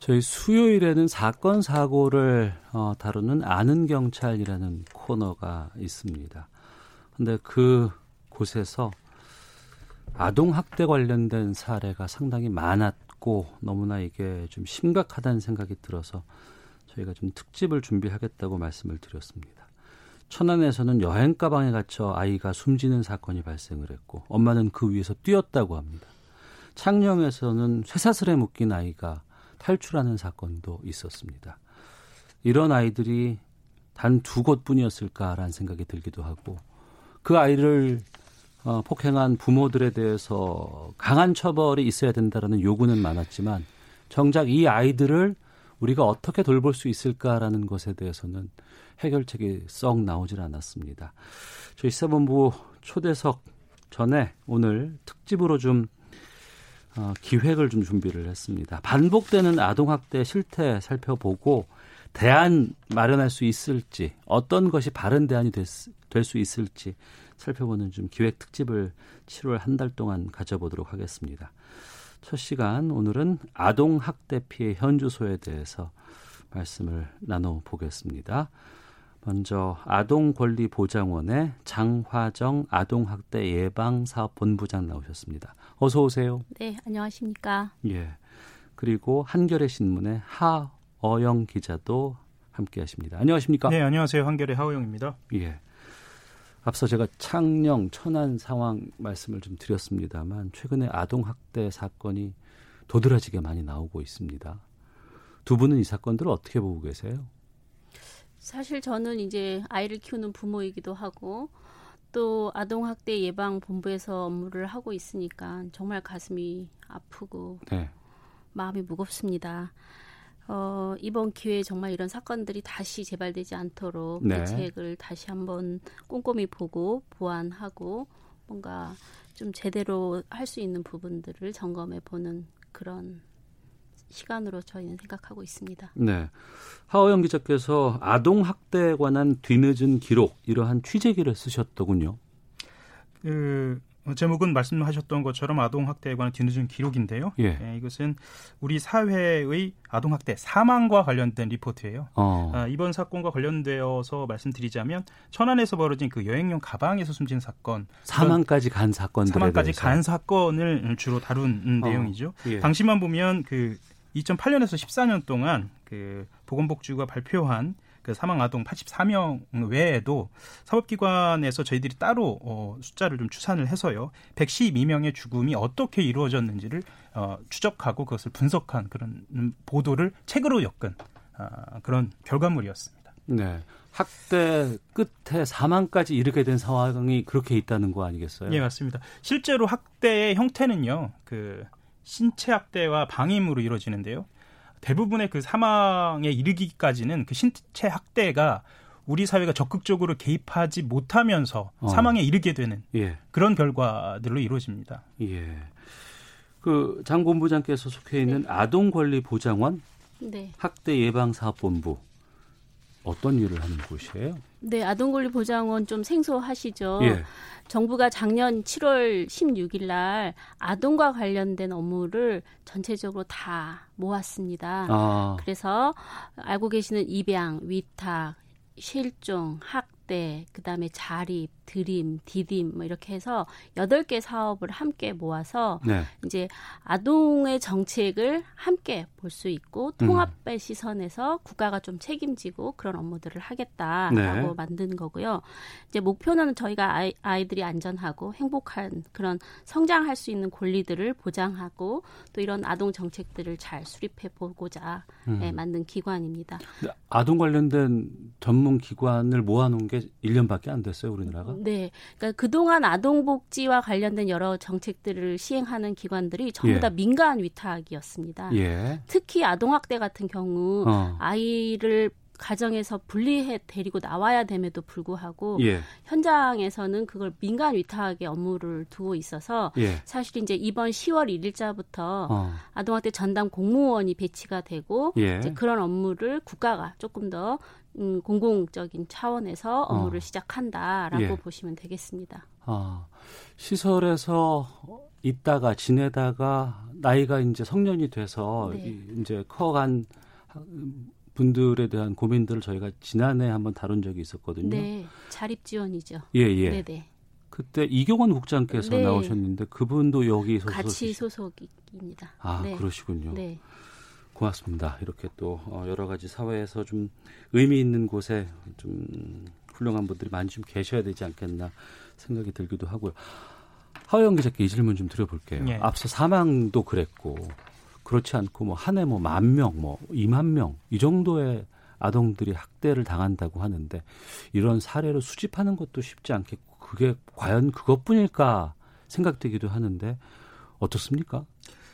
저희 0.00 0.22
수요일에는 0.22 1.08
사건 1.08 1.60
사고를 1.60 2.54
어, 2.72 2.94
다루는 2.98 3.44
아는 3.44 3.86
경찰이라는 3.86 4.86
코너가 4.94 5.70
있습니다. 5.76 6.48
근데 7.14 7.38
그 7.42 7.90
곳에서 8.30 8.90
아동 10.14 10.54
학대 10.54 10.86
관련된 10.86 11.52
사례가 11.52 12.06
상당히 12.06 12.48
많았고 12.48 13.46
너무나 13.60 14.00
이게 14.00 14.46
좀 14.48 14.64
심각하다는 14.64 15.38
생각이 15.38 15.74
들어서 15.82 16.22
저희가 16.86 17.12
좀 17.12 17.30
특집을 17.34 17.82
준비하겠다고 17.82 18.56
말씀을 18.56 18.96
드렸습니다. 18.96 19.66
천안에서는 20.30 21.02
여행 21.02 21.34
가방에 21.34 21.72
갇혀 21.72 22.14
아이가 22.14 22.54
숨지는 22.54 23.02
사건이 23.02 23.42
발생을 23.42 23.90
했고 23.90 24.22
엄마는 24.28 24.70
그 24.70 24.90
위에서 24.90 25.12
뛰었다고 25.22 25.76
합니다. 25.76 26.06
창녕에서는 26.74 27.82
쇠사슬에 27.84 28.36
묶인 28.36 28.72
아이가 28.72 29.20
탈출하는 29.60 30.16
사건도 30.16 30.80
있었습니다. 30.84 31.58
이런 32.42 32.72
아이들이 32.72 33.38
단 33.94 34.20
두 34.22 34.42
곳뿐이었을까라는 34.42 35.52
생각이 35.52 35.84
들기도 35.84 36.22
하고 36.22 36.56
그 37.22 37.36
아이를 37.38 38.00
어, 38.64 38.82
폭행한 38.82 39.36
부모들에 39.36 39.90
대해서 39.90 40.90
강한 40.98 41.34
처벌이 41.34 41.86
있어야 41.86 42.12
된다라는 42.12 42.62
요구는 42.62 42.98
많았지만 42.98 43.64
정작 44.08 44.50
이 44.50 44.66
아이들을 44.66 45.34
우리가 45.80 46.04
어떻게 46.04 46.42
돌볼 46.42 46.74
수 46.74 46.88
있을까라는 46.88 47.66
것에 47.66 47.92
대해서는 47.92 48.50
해결책이 49.00 49.64
썩 49.66 50.00
나오질 50.00 50.40
않았습니다. 50.40 51.12
저희 51.76 51.90
시사본부 51.90 52.52
초대석 52.80 53.42
전에 53.90 54.32
오늘 54.46 54.98
특집으로 55.04 55.58
좀 55.58 55.86
어, 55.86 55.99
기획을 57.20 57.68
좀 57.70 57.82
준비를 57.82 58.26
했습니다. 58.28 58.80
반복되는 58.82 59.58
아동학대 59.58 60.24
실태 60.24 60.80
살펴보고 60.80 61.66
대안 62.12 62.74
마련할 62.88 63.30
수 63.30 63.44
있을지 63.44 64.12
어떤 64.26 64.70
것이 64.70 64.90
바른 64.90 65.26
대안이 65.26 65.50
될 65.52 65.64
수 66.24 66.38
있을지 66.38 66.96
살펴보는 67.36 67.92
좀 67.92 68.08
기획 68.10 68.38
특집을 68.38 68.92
7월 69.26 69.58
한 69.58 69.76
달 69.76 69.90
동안 69.90 70.28
가져보도록 70.30 70.92
하겠습니다. 70.92 71.52
첫 72.20 72.36
시간 72.36 72.90
오늘은 72.90 73.38
아동 73.54 73.98
학대 73.98 74.40
피해 74.48 74.74
현주소에 74.76 75.36
대해서 75.36 75.90
말씀을 76.50 77.08
나눠 77.20 77.60
보겠습니다. 77.64 78.50
먼저 79.24 79.76
아동권리보장원의 79.84 81.52
장화정 81.64 82.66
아동학대 82.70 83.46
예방사업본부장 83.46 84.86
나오셨습니다. 84.86 85.54
어서 85.76 86.02
오세요. 86.02 86.42
네, 86.58 86.76
안녕하십니까. 86.86 87.72
예. 87.86 88.16
그리고 88.74 89.22
한겨레 89.22 89.68
신문의 89.68 90.22
하어영 90.24 91.46
기자도 91.46 92.16
함께 92.50 92.80
하십니다. 92.80 93.18
안녕하십니까? 93.18 93.68
네, 93.68 93.82
안녕하세요. 93.82 94.26
한겨레 94.26 94.54
하어영입니다. 94.54 95.16
예. 95.34 95.60
앞서 96.62 96.86
제가 96.86 97.06
창녕, 97.18 97.90
천안 97.90 98.38
상황 98.38 98.90
말씀을 98.98 99.40
좀 99.40 99.56
드렸습니다만 99.58 100.50
최근에 100.52 100.88
아동 100.92 101.26
학대 101.26 101.70
사건이 101.70 102.34
도드라지게 102.88 103.40
많이 103.40 103.62
나오고 103.62 104.00
있습니다. 104.00 104.60
두 105.44 105.56
분은 105.56 105.78
이 105.78 105.84
사건들을 105.84 106.30
어떻게 106.30 106.60
보고 106.60 106.80
계세요? 106.80 107.24
사실 108.40 108.80
저는 108.80 109.20
이제 109.20 109.62
아이를 109.68 109.98
키우는 109.98 110.32
부모이기도 110.32 110.94
하고 110.94 111.50
또 112.12 112.50
아동 112.54 112.86
학대 112.86 113.20
예방 113.20 113.60
본부에서 113.60 114.26
업무를 114.26 114.66
하고 114.66 114.92
있으니까 114.92 115.64
정말 115.72 116.00
가슴이 116.00 116.68
아프고 116.88 117.58
네. 117.70 117.88
마음이 118.52 118.82
무겁습니다. 118.82 119.72
어, 120.48 120.96
이번 121.00 121.30
기회에 121.32 121.62
정말 121.62 121.92
이런 121.92 122.08
사건들이 122.08 122.62
다시 122.64 123.04
재발되지 123.04 123.54
않도록 123.54 124.26
네. 124.26 124.38
대책을 124.38 124.96
다시 124.96 125.26
한번 125.28 125.80
꼼꼼히 126.08 126.46
보고 126.46 127.04
보완하고 127.10 128.08
뭔가 128.48 128.96
좀 129.34 129.52
제대로 129.52 130.22
할 130.28 130.46
수 130.46 130.58
있는 130.60 130.82
부분들을 130.82 131.52
점검해 131.52 132.00
보는 132.00 132.46
그런 132.72 133.22
시간으로 134.10 134.60
저희는 134.62 134.96
생각하고 134.98 135.42
있습니다. 135.42 135.90
네. 135.94 136.28
하호영 136.86 137.22
기자께서 137.22 137.98
아동 138.00 138.42
학대에 138.42 138.96
관한 138.96 139.38
뒤늦은 139.42 140.00
기록 140.00 140.36
이러한 140.46 140.82
취재기를 140.82 141.34
쓰셨더군요. 141.34 142.18
그 143.22 143.80
제목은 144.16 144.54
말씀하셨던 144.54 145.22
것처럼 145.22 145.60
아동 145.60 145.86
학대에 145.86 146.14
관한 146.16 146.32
뒤늦은 146.32 146.66
기록인데요. 146.68 147.32
예. 147.38 147.58
네, 147.58 147.76
이것은 147.76 148.16
우리 148.58 148.78
사회의 148.78 149.72
아동 149.88 150.14
학대 150.14 150.34
사망과 150.36 151.04
관련된 151.04 151.50
리포트예요. 151.50 152.08
어. 152.14 152.50
아, 152.54 152.66
이번 152.66 152.92
사건과 152.92 153.30
관련되어서 153.30 154.26
말씀드리자면 154.26 155.04
천안에서 155.30 155.76
벌어진 155.76 156.08
그 156.08 156.26
여행용 156.26 156.60
가방에서 156.60 157.12
숨진 157.12 157.38
사건 157.40 157.86
사망까지 158.04 158.70
간 158.70 158.90
사건들에 158.90 159.32
사망까지 159.34 159.66
대해서. 159.66 159.80
간 159.80 160.02
사건을 160.02 160.96
주로 160.96 161.20
다룬 161.20 161.82
어. 161.84 161.86
내용이죠. 161.86 162.32
예. 162.46 162.58
당시만 162.58 162.98
보면 162.98 163.44
그 163.44 163.76
2008년에서 164.16 164.74
14년 164.76 165.24
동안 165.26 165.70
그 165.84 166.26
보건복지부가 166.46 167.06
발표한 167.06 167.74
그 168.02 168.14
사망 168.14 168.40
아동 168.40 168.64
84명 168.64 169.42
외에도 169.52 170.30
사법기관에서 170.64 171.64
저희들이 171.64 171.96
따로 171.98 172.38
어, 172.42 172.78
숫자를 172.80 173.18
좀 173.18 173.28
추산을 173.28 173.68
해서요. 173.68 174.10
112명의 174.36 175.14
죽음이 175.14 175.54
어떻게 175.54 176.02
이루어졌는지를 176.02 176.82
어, 177.14 177.38
추적하고 177.50 178.04
그것을 178.04 178.30
분석한 178.32 178.88
그런 178.88 179.26
보도를 179.66 180.12
책으로 180.26 180.62
엮은 180.62 180.94
어, 181.38 181.80
그런 181.82 182.10
결과물이었습니다. 182.24 183.12
네. 183.26 183.60
학대 183.92 184.78
끝에 184.92 185.44
사망까지 185.44 186.14
이르게 186.14 186.44
된 186.44 186.58
상황이 186.58 187.24
그렇게 187.24 187.56
있다는 187.56 187.92
거 187.92 188.04
아니겠어요? 188.04 188.52
예, 188.52 188.60
맞습니다. 188.60 189.00
실제로 189.20 189.66
학대의 189.66 190.36
형태는요. 190.36 191.12
그 191.24 191.64
신체 192.10 192.50
학대와 192.50 193.06
방임으로 193.06 193.60
이루어지는데요. 193.60 194.24
대부분의 194.80 195.30
그 195.30 195.40
사망에 195.40 196.28
이르기까지는 196.28 197.24
그 197.24 197.34
신체 197.34 197.86
학대가 197.86 198.62
우리 199.06 199.26
사회가 199.26 199.52
적극적으로 199.52 200.16
개입하지 200.16 200.82
못하면서 200.82 201.70
어. 201.78 201.88
사망에 201.88 202.20
이르게 202.20 202.52
되는 202.52 202.82
예. 202.96 203.16
그런 203.30 203.54
결과들로 203.54 204.40
이루어집니다. 204.40 205.02
예. 205.20 205.56
그 206.60 207.00
장 207.04 207.22
본부장께서 207.22 207.88
속해 207.90 208.22
있는 208.22 208.42
네. 208.42 208.48
아동권리보장원 208.48 209.80
네. 210.18 210.50
학대 210.58 210.98
예방 210.98 211.32
사업본부 211.32 211.96
어떤 213.04 213.38
일을 213.38 213.62
하는 213.62 213.78
곳이에요? 213.78 214.36
네, 214.60 214.82
아동권리 214.82 215.30
보장원 215.30 215.86
좀 215.86 216.02
생소하시죠. 216.02 217.00
예. 217.02 217.24
정부가 217.68 218.10
작년 218.10 218.62
7월 218.64 219.26
16일 219.26 219.86
날 219.86 220.34
아동과 220.58 221.12
관련된 221.12 221.72
업무를 221.72 222.42
전체적으로 222.64 223.24
다 223.24 223.86
모았습니다. 223.94 224.86
아. 224.88 225.36
그래서 225.40 225.94
알고 226.36 226.68
계시는 226.68 227.08
입양, 227.08 227.60
위탁, 227.62 228.34
실종, 228.76 229.60
학대, 229.62 230.46
그다음에 230.52 230.88
자립, 230.92 231.50
드림, 231.70 232.18
디딤 232.24 232.72
뭐 232.74 232.84
이렇게 232.84 233.14
해서 233.14 233.46
여덟 233.76 234.02
개 234.02 234.20
사업을 234.20 234.70
함께 234.70 235.12
모아서 235.12 235.80
네. 235.86 236.02
이제 236.24 236.48
아동의 236.84 237.60
정책을 237.60 238.42
함께 238.54 239.06
볼 239.16 239.30
수 239.30 239.48
있고 239.48 239.92
통합의 239.92 240.54
음. 240.54 240.58
시선에서 240.58 241.38
국가가 241.42 241.78
좀 241.78 241.98
책임지고 241.98 242.72
그런 242.72 242.96
업무들을 242.96 243.40
하겠다라고 243.40 244.48
네. 244.48 244.54
만든 244.56 244.96
거고요. 244.96 245.40
이제 245.88 246.00
목표는 246.00 246.54
저희가 246.54 246.94
아이, 246.96 247.14
아이들이 247.22 247.62
안전하고 247.62 248.34
행복한 248.34 249.04
그런 249.12 249.38
성장할 249.64 250.16
수 250.16 250.30
있는 250.30 250.50
권리들을 250.50 251.14
보장하고 251.14 252.02
또 252.32 252.40
이런 252.40 252.64
아동 252.64 252.92
정책들을 252.92 253.56
잘 253.58 253.86
수립해 253.86 254.30
보고자 254.34 255.04
음. 255.28 255.38
네, 255.38 255.52
만든 255.52 255.84
기관입니다. 255.84 256.58
아동 257.08 257.38
관련된 257.38 258.10
전문 258.40 258.78
기관을 258.78 259.42
모아놓은 259.42 259.86
게 259.86 260.00
1년밖에 260.24 260.68
안 260.68 260.82
됐어요, 260.82 261.12
우리나라가? 261.12 261.52
네. 261.62 261.90
그러니까 262.16 262.36
그동안 262.36 262.84
아동복지와 262.84 263.80
관련된 263.80 264.28
여러 264.28 264.56
정책들을 264.56 265.38
시행하는 265.38 265.94
기관들이 265.94 266.52
전부 266.52 266.76
예. 266.76 266.80
다 266.80 266.90
민간 266.90 267.38
위탁이었습니다. 267.38 268.54
예. 268.54 269.00
특히 269.06 269.44
아동학대 269.44 269.98
같은 269.98 270.28
경우 270.28 270.84
어. 270.86 271.16
아이를 271.18 272.10
가정에서 272.40 272.98
분리해 273.06 273.60
데리고 273.66 274.00
나와야 274.02 274.44
됨에도 274.44 274.82
불구하고 274.82 275.58
예. 275.60 275.80
현장에서는 276.06 277.06
그걸 277.06 277.32
민간 277.38 277.76
위탁의 277.76 278.26
업무를 278.26 278.86
두고 278.88 279.14
있어서 279.14 279.72
예. 279.76 280.00
사실 280.04 280.38
이제 280.38 280.54
이번 280.54 280.90
10월 280.90 281.28
1일자부터 281.28 282.26
어. 282.30 282.52
아동학대 282.74 283.10
전담 283.10 283.50
공무원이 283.50 284.14
배치가 284.14 284.62
되고 284.62 285.12
예. 285.18 285.38
이제 285.38 285.52
그런 285.52 285.80
업무를 285.80 286.40
국가가 286.40 286.94
조금 286.98 287.30
더 287.30 287.58
음, 287.98 288.22
공공적인 288.22 289.06
차원에서 289.08 289.82
업무를 289.82 290.18
어. 290.18 290.20
시작한다라고 290.20 291.22
예. 291.22 291.36
보시면 291.36 291.74
되겠습니다. 291.76 292.46
아, 292.64 293.06
시설에서 293.56 294.68
있다가 295.22 295.74
지내다가 295.74 296.86
나이가 296.94 297.40
이제 297.40 297.64
성년이 297.64 298.08
돼서 298.10 298.70
네. 298.74 298.96
이제 299.18 299.44
커간 299.48 300.06
분들에 301.34 301.88
대한 301.88 302.14
고민들을 302.14 302.60
저희가 302.60 302.90
지난해 303.00 303.48
한번 303.48 303.74
다룬 303.74 304.02
적이 304.02 304.20
있었거든요. 304.20 304.68
네, 304.68 305.06
자립 305.28 305.64
지원이죠. 305.64 306.20
예, 306.34 306.40
예. 306.40 306.70
네, 306.70 306.82
네. 306.82 307.06
그때 307.48 307.84
이경원 307.84 308.32
국장께서 308.32 308.90
네. 308.90 309.02
나오셨는데 309.02 309.66
그분도 309.66 310.26
여기 310.28 310.58
소속 310.60 310.74
같이 310.74 311.12
소속입니다. 311.12 312.30
아, 312.38 312.62
네. 312.62 312.76
그러시군요. 312.76 313.32
네. 313.32 313.58
고맙습니다. 314.40 314.96
이렇게 315.02 315.28
또 315.36 315.60
어, 315.66 315.84
여러 315.86 316.06
가지 316.06 316.26
사회에서 316.26 316.84
좀 316.84 317.10
의미 317.52 317.78
있는 317.78 318.06
곳에 318.06 318.48
좀 318.78 319.44
훌륭한 319.74 320.06
분들이 320.06 320.30
많이 320.30 320.48
좀 320.48 320.64
계셔야 320.66 321.02
되지 321.02 321.24
않겠나 321.24 321.70
생각이 322.16 322.52
들기도 322.52 322.86
하고요. 322.86 323.12
하영 324.06 324.36
기자께 324.36 324.64
이 324.64 324.68
질문 324.68 324.96
좀 324.96 325.08
드려볼게요. 325.08 325.66
예. 325.68 325.74
앞서 325.82 326.08
사망도 326.08 326.82
그랬고 326.84 327.36
그렇지 328.02 328.36
않고 328.36 328.64
뭐 328.64 328.74
한 328.76 328.96
해 328.96 329.04
뭐 329.04 329.18
만 329.18 329.54
명, 329.54 329.78
뭐 329.80 329.98
2만 330.10 330.46
명 330.46 330.76
이 330.90 330.98
정도의 330.98 331.66
아동들이 331.98 332.52
학대를 332.52 333.04
당한다고 333.04 333.60
하는데 333.62 334.02
이런 334.54 334.80
사례를 334.80 335.20
수집하는 335.20 335.76
것도 335.76 336.00
쉽지 336.00 336.32
않겠고 336.32 336.76
그게 336.78 337.14
과연 337.36 337.72
그것뿐일까 337.72 338.72
생각되기도 339.06 339.68
하는데 339.68 340.18
어떻습니까? 340.78 341.44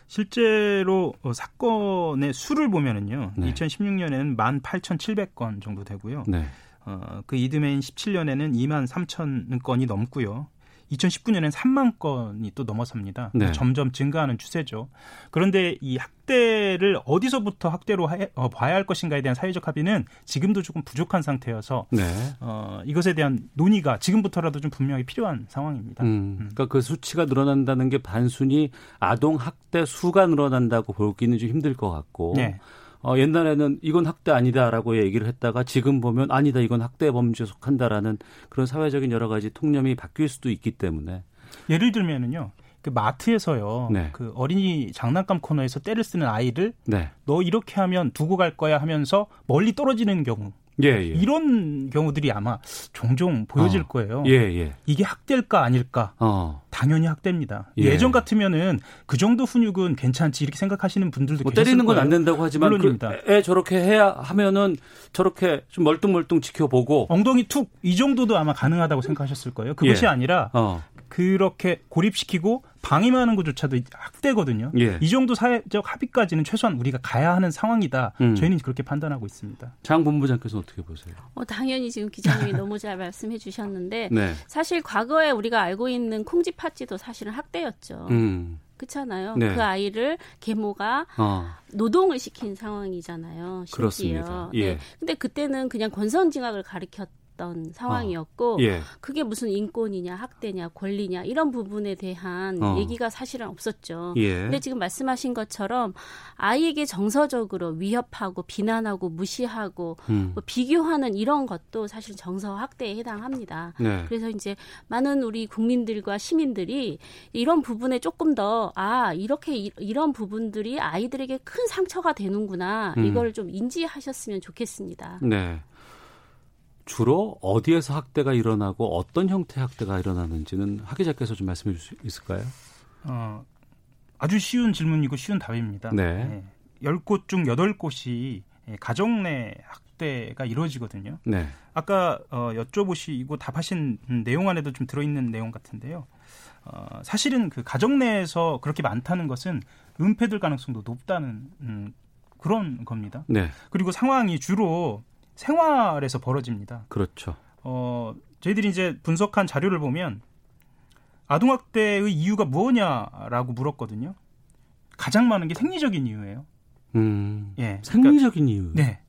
실제로 0.07 1.15
어, 1.23 1.33
사건의 1.33 2.33
수를 2.33 2.71
보면은요. 2.71 3.33
네. 3.37 3.53
2016년에는 3.53 4.37
18,700건 4.37 5.63
정도 5.63 5.85
되고요. 5.85 6.25
네. 6.29 6.47
어, 6.85 7.23
그 7.27 7.37
이듬해인 7.37 7.81
17년에는 7.81 8.55
2만 8.55 8.87
3천 8.87 9.63
건이 9.63 9.87
넘고요. 9.87 10.49
2019년엔 10.93 11.51
3만 11.51 11.99
건이 11.99 12.53
또 12.55 12.65
넘어섭니다. 12.65 13.31
네. 13.35 13.53
점점 13.53 13.93
증가하는 13.93 14.39
추세죠. 14.39 14.89
그런데 15.31 15.77
이 15.81 15.97
학대를 15.97 17.01
어디서부터 17.05 17.69
학대로 17.69 18.07
하, 18.07 18.19
어, 18.35 18.49
봐야 18.49 18.75
할 18.75 18.85
것인가에 18.87 19.23
대한 19.23 19.35
사회적 19.35 19.67
합의는 19.67 20.05
지금도 20.25 20.63
조금 20.63 20.83
부족한 20.83 21.23
상태여서 21.23 21.87
네. 21.91 22.03
어, 22.41 22.81
이것에 22.85 23.15
대한 23.15 23.49
논의가 23.55 23.99
지금부터라도 23.99 24.61
좀 24.61 24.71
분명히 24.71 25.05
필요한 25.05 25.47
상황입니다. 25.49 26.05
음, 26.05 26.09
음. 26.09 26.37
그러니까 26.37 26.67
그 26.67 26.81
수치가 26.81 27.25
늘어난다는 27.25 27.89
게 27.89 27.99
단순히 27.99 28.71
아동 28.99 29.37
학대 29.37 29.85
수가 29.85 30.27
늘어난다고 30.27 30.93
보기는 30.93 31.39
좀 31.39 31.49
힘들 31.49 31.75
것 31.75 31.91
같고 31.91 32.35
네. 32.37 32.59
어, 33.07 33.17
옛날에는 33.17 33.79
이건 33.83 34.05
학대 34.05 34.33
아니다라고 34.33 34.99
얘기를 34.99 35.29
했다가 35.29 35.63
지금 35.63 36.01
보면 36.01 36.33
아니다 36.33 36.59
이건 36.59 36.83
학대 36.83 37.13
범죄에 37.13 37.47
속한다라는 37.47 38.19
그런 38.49 38.67
사회적인 38.67 39.13
여러 39.13 39.29
가지 39.29 39.49
통념이 39.51 39.95
바뀔 39.95 40.29
수도 40.29 40.51
있기 40.51 40.73
때문에 40.73 41.23
예를 41.71 41.93
들면은요. 41.93 42.51
그 42.83 42.91
마트에서요. 42.91 43.91
네. 43.93 44.11
그 44.13 44.33
어린이 44.35 44.91
장난감 44.93 45.41
코너에서 45.41 45.81
때를 45.81 46.03
쓰는 46.03 46.27
아이를 46.27 46.73
네. 46.85 47.11
너 47.27 47.43
이렇게 47.43 47.81
하면 47.81 48.11
두고 48.11 48.37
갈 48.37 48.57
거야 48.57 48.79
하면서 48.79 49.27
멀리 49.47 49.73
떨어지는 49.75 50.25
경우 50.25 50.53
예, 50.83 50.89
예. 50.89 51.05
이런 51.05 51.89
경우들이 51.91 52.31
아마 52.33 52.59
종종 52.93 53.47
보여질 53.47 53.81
어. 53.83 53.87
거예요. 53.87 54.25
예, 54.27 54.33
예. 54.33 54.75
이게 54.85 55.05
학대일까 55.05 55.63
아닐까? 55.65 56.13
어. 56.19 56.63
당연히 56.71 57.07
학대입니다. 57.07 57.73
예. 57.79 57.97
전 57.97 58.13
같으면은 58.13 58.79
그 59.07 59.17
정도 59.17 59.45
훈육은 59.45 59.97
괜찮지 59.97 60.45
이렇게 60.45 60.59
생각하시는 60.59 61.11
분들도 61.11 61.43
뭐 61.45 61.53
때리는 61.53 61.85
건 61.87 61.97
안 61.99 62.11
된다고 62.11 62.43
하지만 62.45 62.71
물론입니다. 62.71 63.09
그 63.25 63.33
애 63.33 63.41
저렇게 63.43 63.77
해야 63.77 64.13
하면은 64.19 64.77
저렇게 65.15 65.65
좀 65.71 65.85
멀뚱멀뚱 65.85 66.43
지켜보고 66.43 67.07
엉덩이 67.09 67.45
툭 67.45 67.71
이 67.83 67.97
정도도 67.97 68.37
아마 68.37 68.53
가능하다고 68.53 69.01
생각하셨을 69.01 69.55
거예요. 69.55 69.75
그것이 69.75 70.05
예. 70.05 70.09
아니라 70.09 70.51
어. 70.53 70.83
그렇게 71.09 71.83
고립시키고 71.89 72.65
방임하는 72.83 73.35
것조차도 73.37 73.77
학대거든요. 73.93 74.71
예. 74.79 74.99
이 75.01 75.09
정도 75.09 75.35
사회적 75.35 75.93
합의까지는 75.93 76.45
최소한 76.45 76.79
우리가 76.79 76.99
가야 77.03 77.35
하는 77.35 77.51
상황이다. 77.51 78.13
음. 78.21 78.35
저희는 78.37 78.59
그렇게 78.59 78.83
판단하고 78.83 79.27
있습니다. 79.27 79.75
장 79.83 80.05
본부장께서 80.05 80.59
어떻게 80.59 80.83
보세요? 80.83 81.15
어, 81.35 81.45
당연히 81.45 81.91
지금 81.91 82.09
기자님이 82.09 82.53
너무 82.53 82.79
잘 82.79 82.97
말씀해 82.97 83.39
주셨는데 83.39 84.11
네. 84.13 84.35
사실 84.47 84.83
과거에 84.83 85.31
우리가 85.31 85.63
알고 85.63 85.89
있는 85.89 86.25
콩쥐 86.25 86.53
팥쥐도 86.53 86.97
사실은 86.97 87.33
학대였죠. 87.33 88.07
음. 88.11 88.61
그렇잖아요. 88.77 89.37
네. 89.37 89.55
그 89.55 89.63
아이를 89.63 90.19
계모가 90.41 91.07
어. 91.17 91.47
노동을 91.73 92.19
시킨 92.19 92.55
상황이잖아요. 92.55 93.65
심지어. 93.67 93.77
그렇습니다. 93.77 94.51
예. 94.55 94.75
네. 94.75 94.79
근데 94.99 95.15
그때는 95.15 95.69
그냥 95.69 95.91
권선징악을 95.91 96.63
가리켰 96.63 97.09
있었던 97.37 97.73
상황이었고 97.73 98.55
어. 98.55 98.57
예. 98.61 98.81
그게 99.01 99.23
무슨 99.23 99.49
인권이냐 99.51 100.15
학대냐 100.15 100.69
권리냐 100.69 101.25
이런 101.25 101.51
부분에 101.51 101.95
대한 101.95 102.63
어. 102.63 102.77
얘기가 102.79 103.11
사실은 103.11 103.49
없었죠. 103.49 104.15
예. 104.17 104.43
근데 104.43 104.61
지금 104.61 104.79
말씀하신 104.79 105.35
것처럼 105.35 105.95
아이에게 106.35 106.85
정서적으로 106.85 107.71
위협하고 107.71 108.43
비난하고 108.43 109.09
무시하고 109.09 109.97
음. 110.09 110.33
뭐 110.35 110.43
비교하는 110.45 111.15
이런 111.15 111.47
것도 111.47 111.87
사실 111.87 112.17
정서 112.17 112.55
학대에 112.55 112.97
해당합니다. 112.97 113.75
네. 113.79 114.05
그래서 114.09 114.29
이제 114.29 114.57
많은 114.89 115.23
우리 115.23 115.47
국민들과 115.47 116.19
시민들이 116.19 116.99
이런 117.33 117.63
부분에 117.63 117.99
조금 117.99 118.35
더 118.35 118.73
아 118.75 119.13
이렇게 119.13 119.57
이, 119.57 119.71
이런 119.79 120.13
부분들이 120.13 120.81
아이들에게 120.81 121.39
큰 121.45 121.67
상처가 121.67 122.13
되는구나 122.13 122.95
음. 122.97 123.05
이걸 123.05 123.33
좀 123.33 123.51
인지하셨으면 123.51 124.41
좋겠습니다. 124.41 125.21
네. 125.23 125.61
주로 126.87 127.37
어디에서 127.43 127.95
학대가 127.95 128.33
일어나고 128.33 128.97
어떤 128.97 129.29
형태의 129.29 129.67
학대가 129.67 129.99
일어나는지는 129.99 130.81
학 130.85 130.97
기자께서 130.97 131.35
좀 131.35 131.49
말씀해 131.49 131.77
주실 131.77 131.99
수 131.99 132.07
있을까요? 132.07 132.43
어, 133.05 133.45
아주 134.19 134.39
쉬운 134.39 134.73
질문이고 134.73 135.17
쉬운 135.17 135.39
답입니다. 135.39 135.91
네. 135.93 136.25
네. 136.25 136.45
10곳 136.83 137.29
중 137.29 137.45
8곳이 137.45 138.43
예, 138.69 138.77
가정 138.81 139.23
내 139.25 139.55
학대가 139.65 140.45
이루어지거든요. 140.45 141.19
네. 141.25 141.49
아까 141.75 142.21
어, 142.31 142.51
여쭤보시고 142.55 143.39
답하신 143.39 143.99
내용 144.25 144.49
안에도 144.49 144.73
좀 144.73 144.87
들어있는 144.87 145.31
내용 145.31 145.51
같은데요. 145.51 146.07
어, 146.65 147.01
사실은 147.03 147.51
그 147.51 147.63
가정 147.63 147.99
내에서 147.99 148.59
그렇게 148.63 148.83
많다는 148.83 149.27
것은 149.27 149.61
은폐될 150.01 150.39
가능성도 150.39 150.83
높다는 150.85 151.51
음, 151.61 151.95
그런 152.39 152.85
겁니다. 152.85 153.25
네. 153.27 153.51
그리고 153.71 153.91
상황이 153.91 154.39
주로 154.39 155.03
생활에서 155.37 156.19
벌어집니다. 156.19 156.87
그렇죠. 156.89 157.37
어, 157.63 158.15
저희들이 158.41 158.69
이제 158.69 158.99
분석한 159.03 159.47
자료를 159.47 159.79
보면 159.79 160.21
아동학대의 161.29 162.13
이유가 162.13 162.45
무엇냐라고 162.45 163.53
물었거든요. 163.53 164.15
가장 164.97 165.29
많은 165.29 165.49
게 165.49 165.55
생리적인 165.55 166.07
이유예요. 166.07 166.45
음, 166.95 167.55
예, 167.59 167.81
생리적인 167.83 168.47
그러니까, 168.47 168.53
이유. 168.53 168.73
네. 168.75 169.01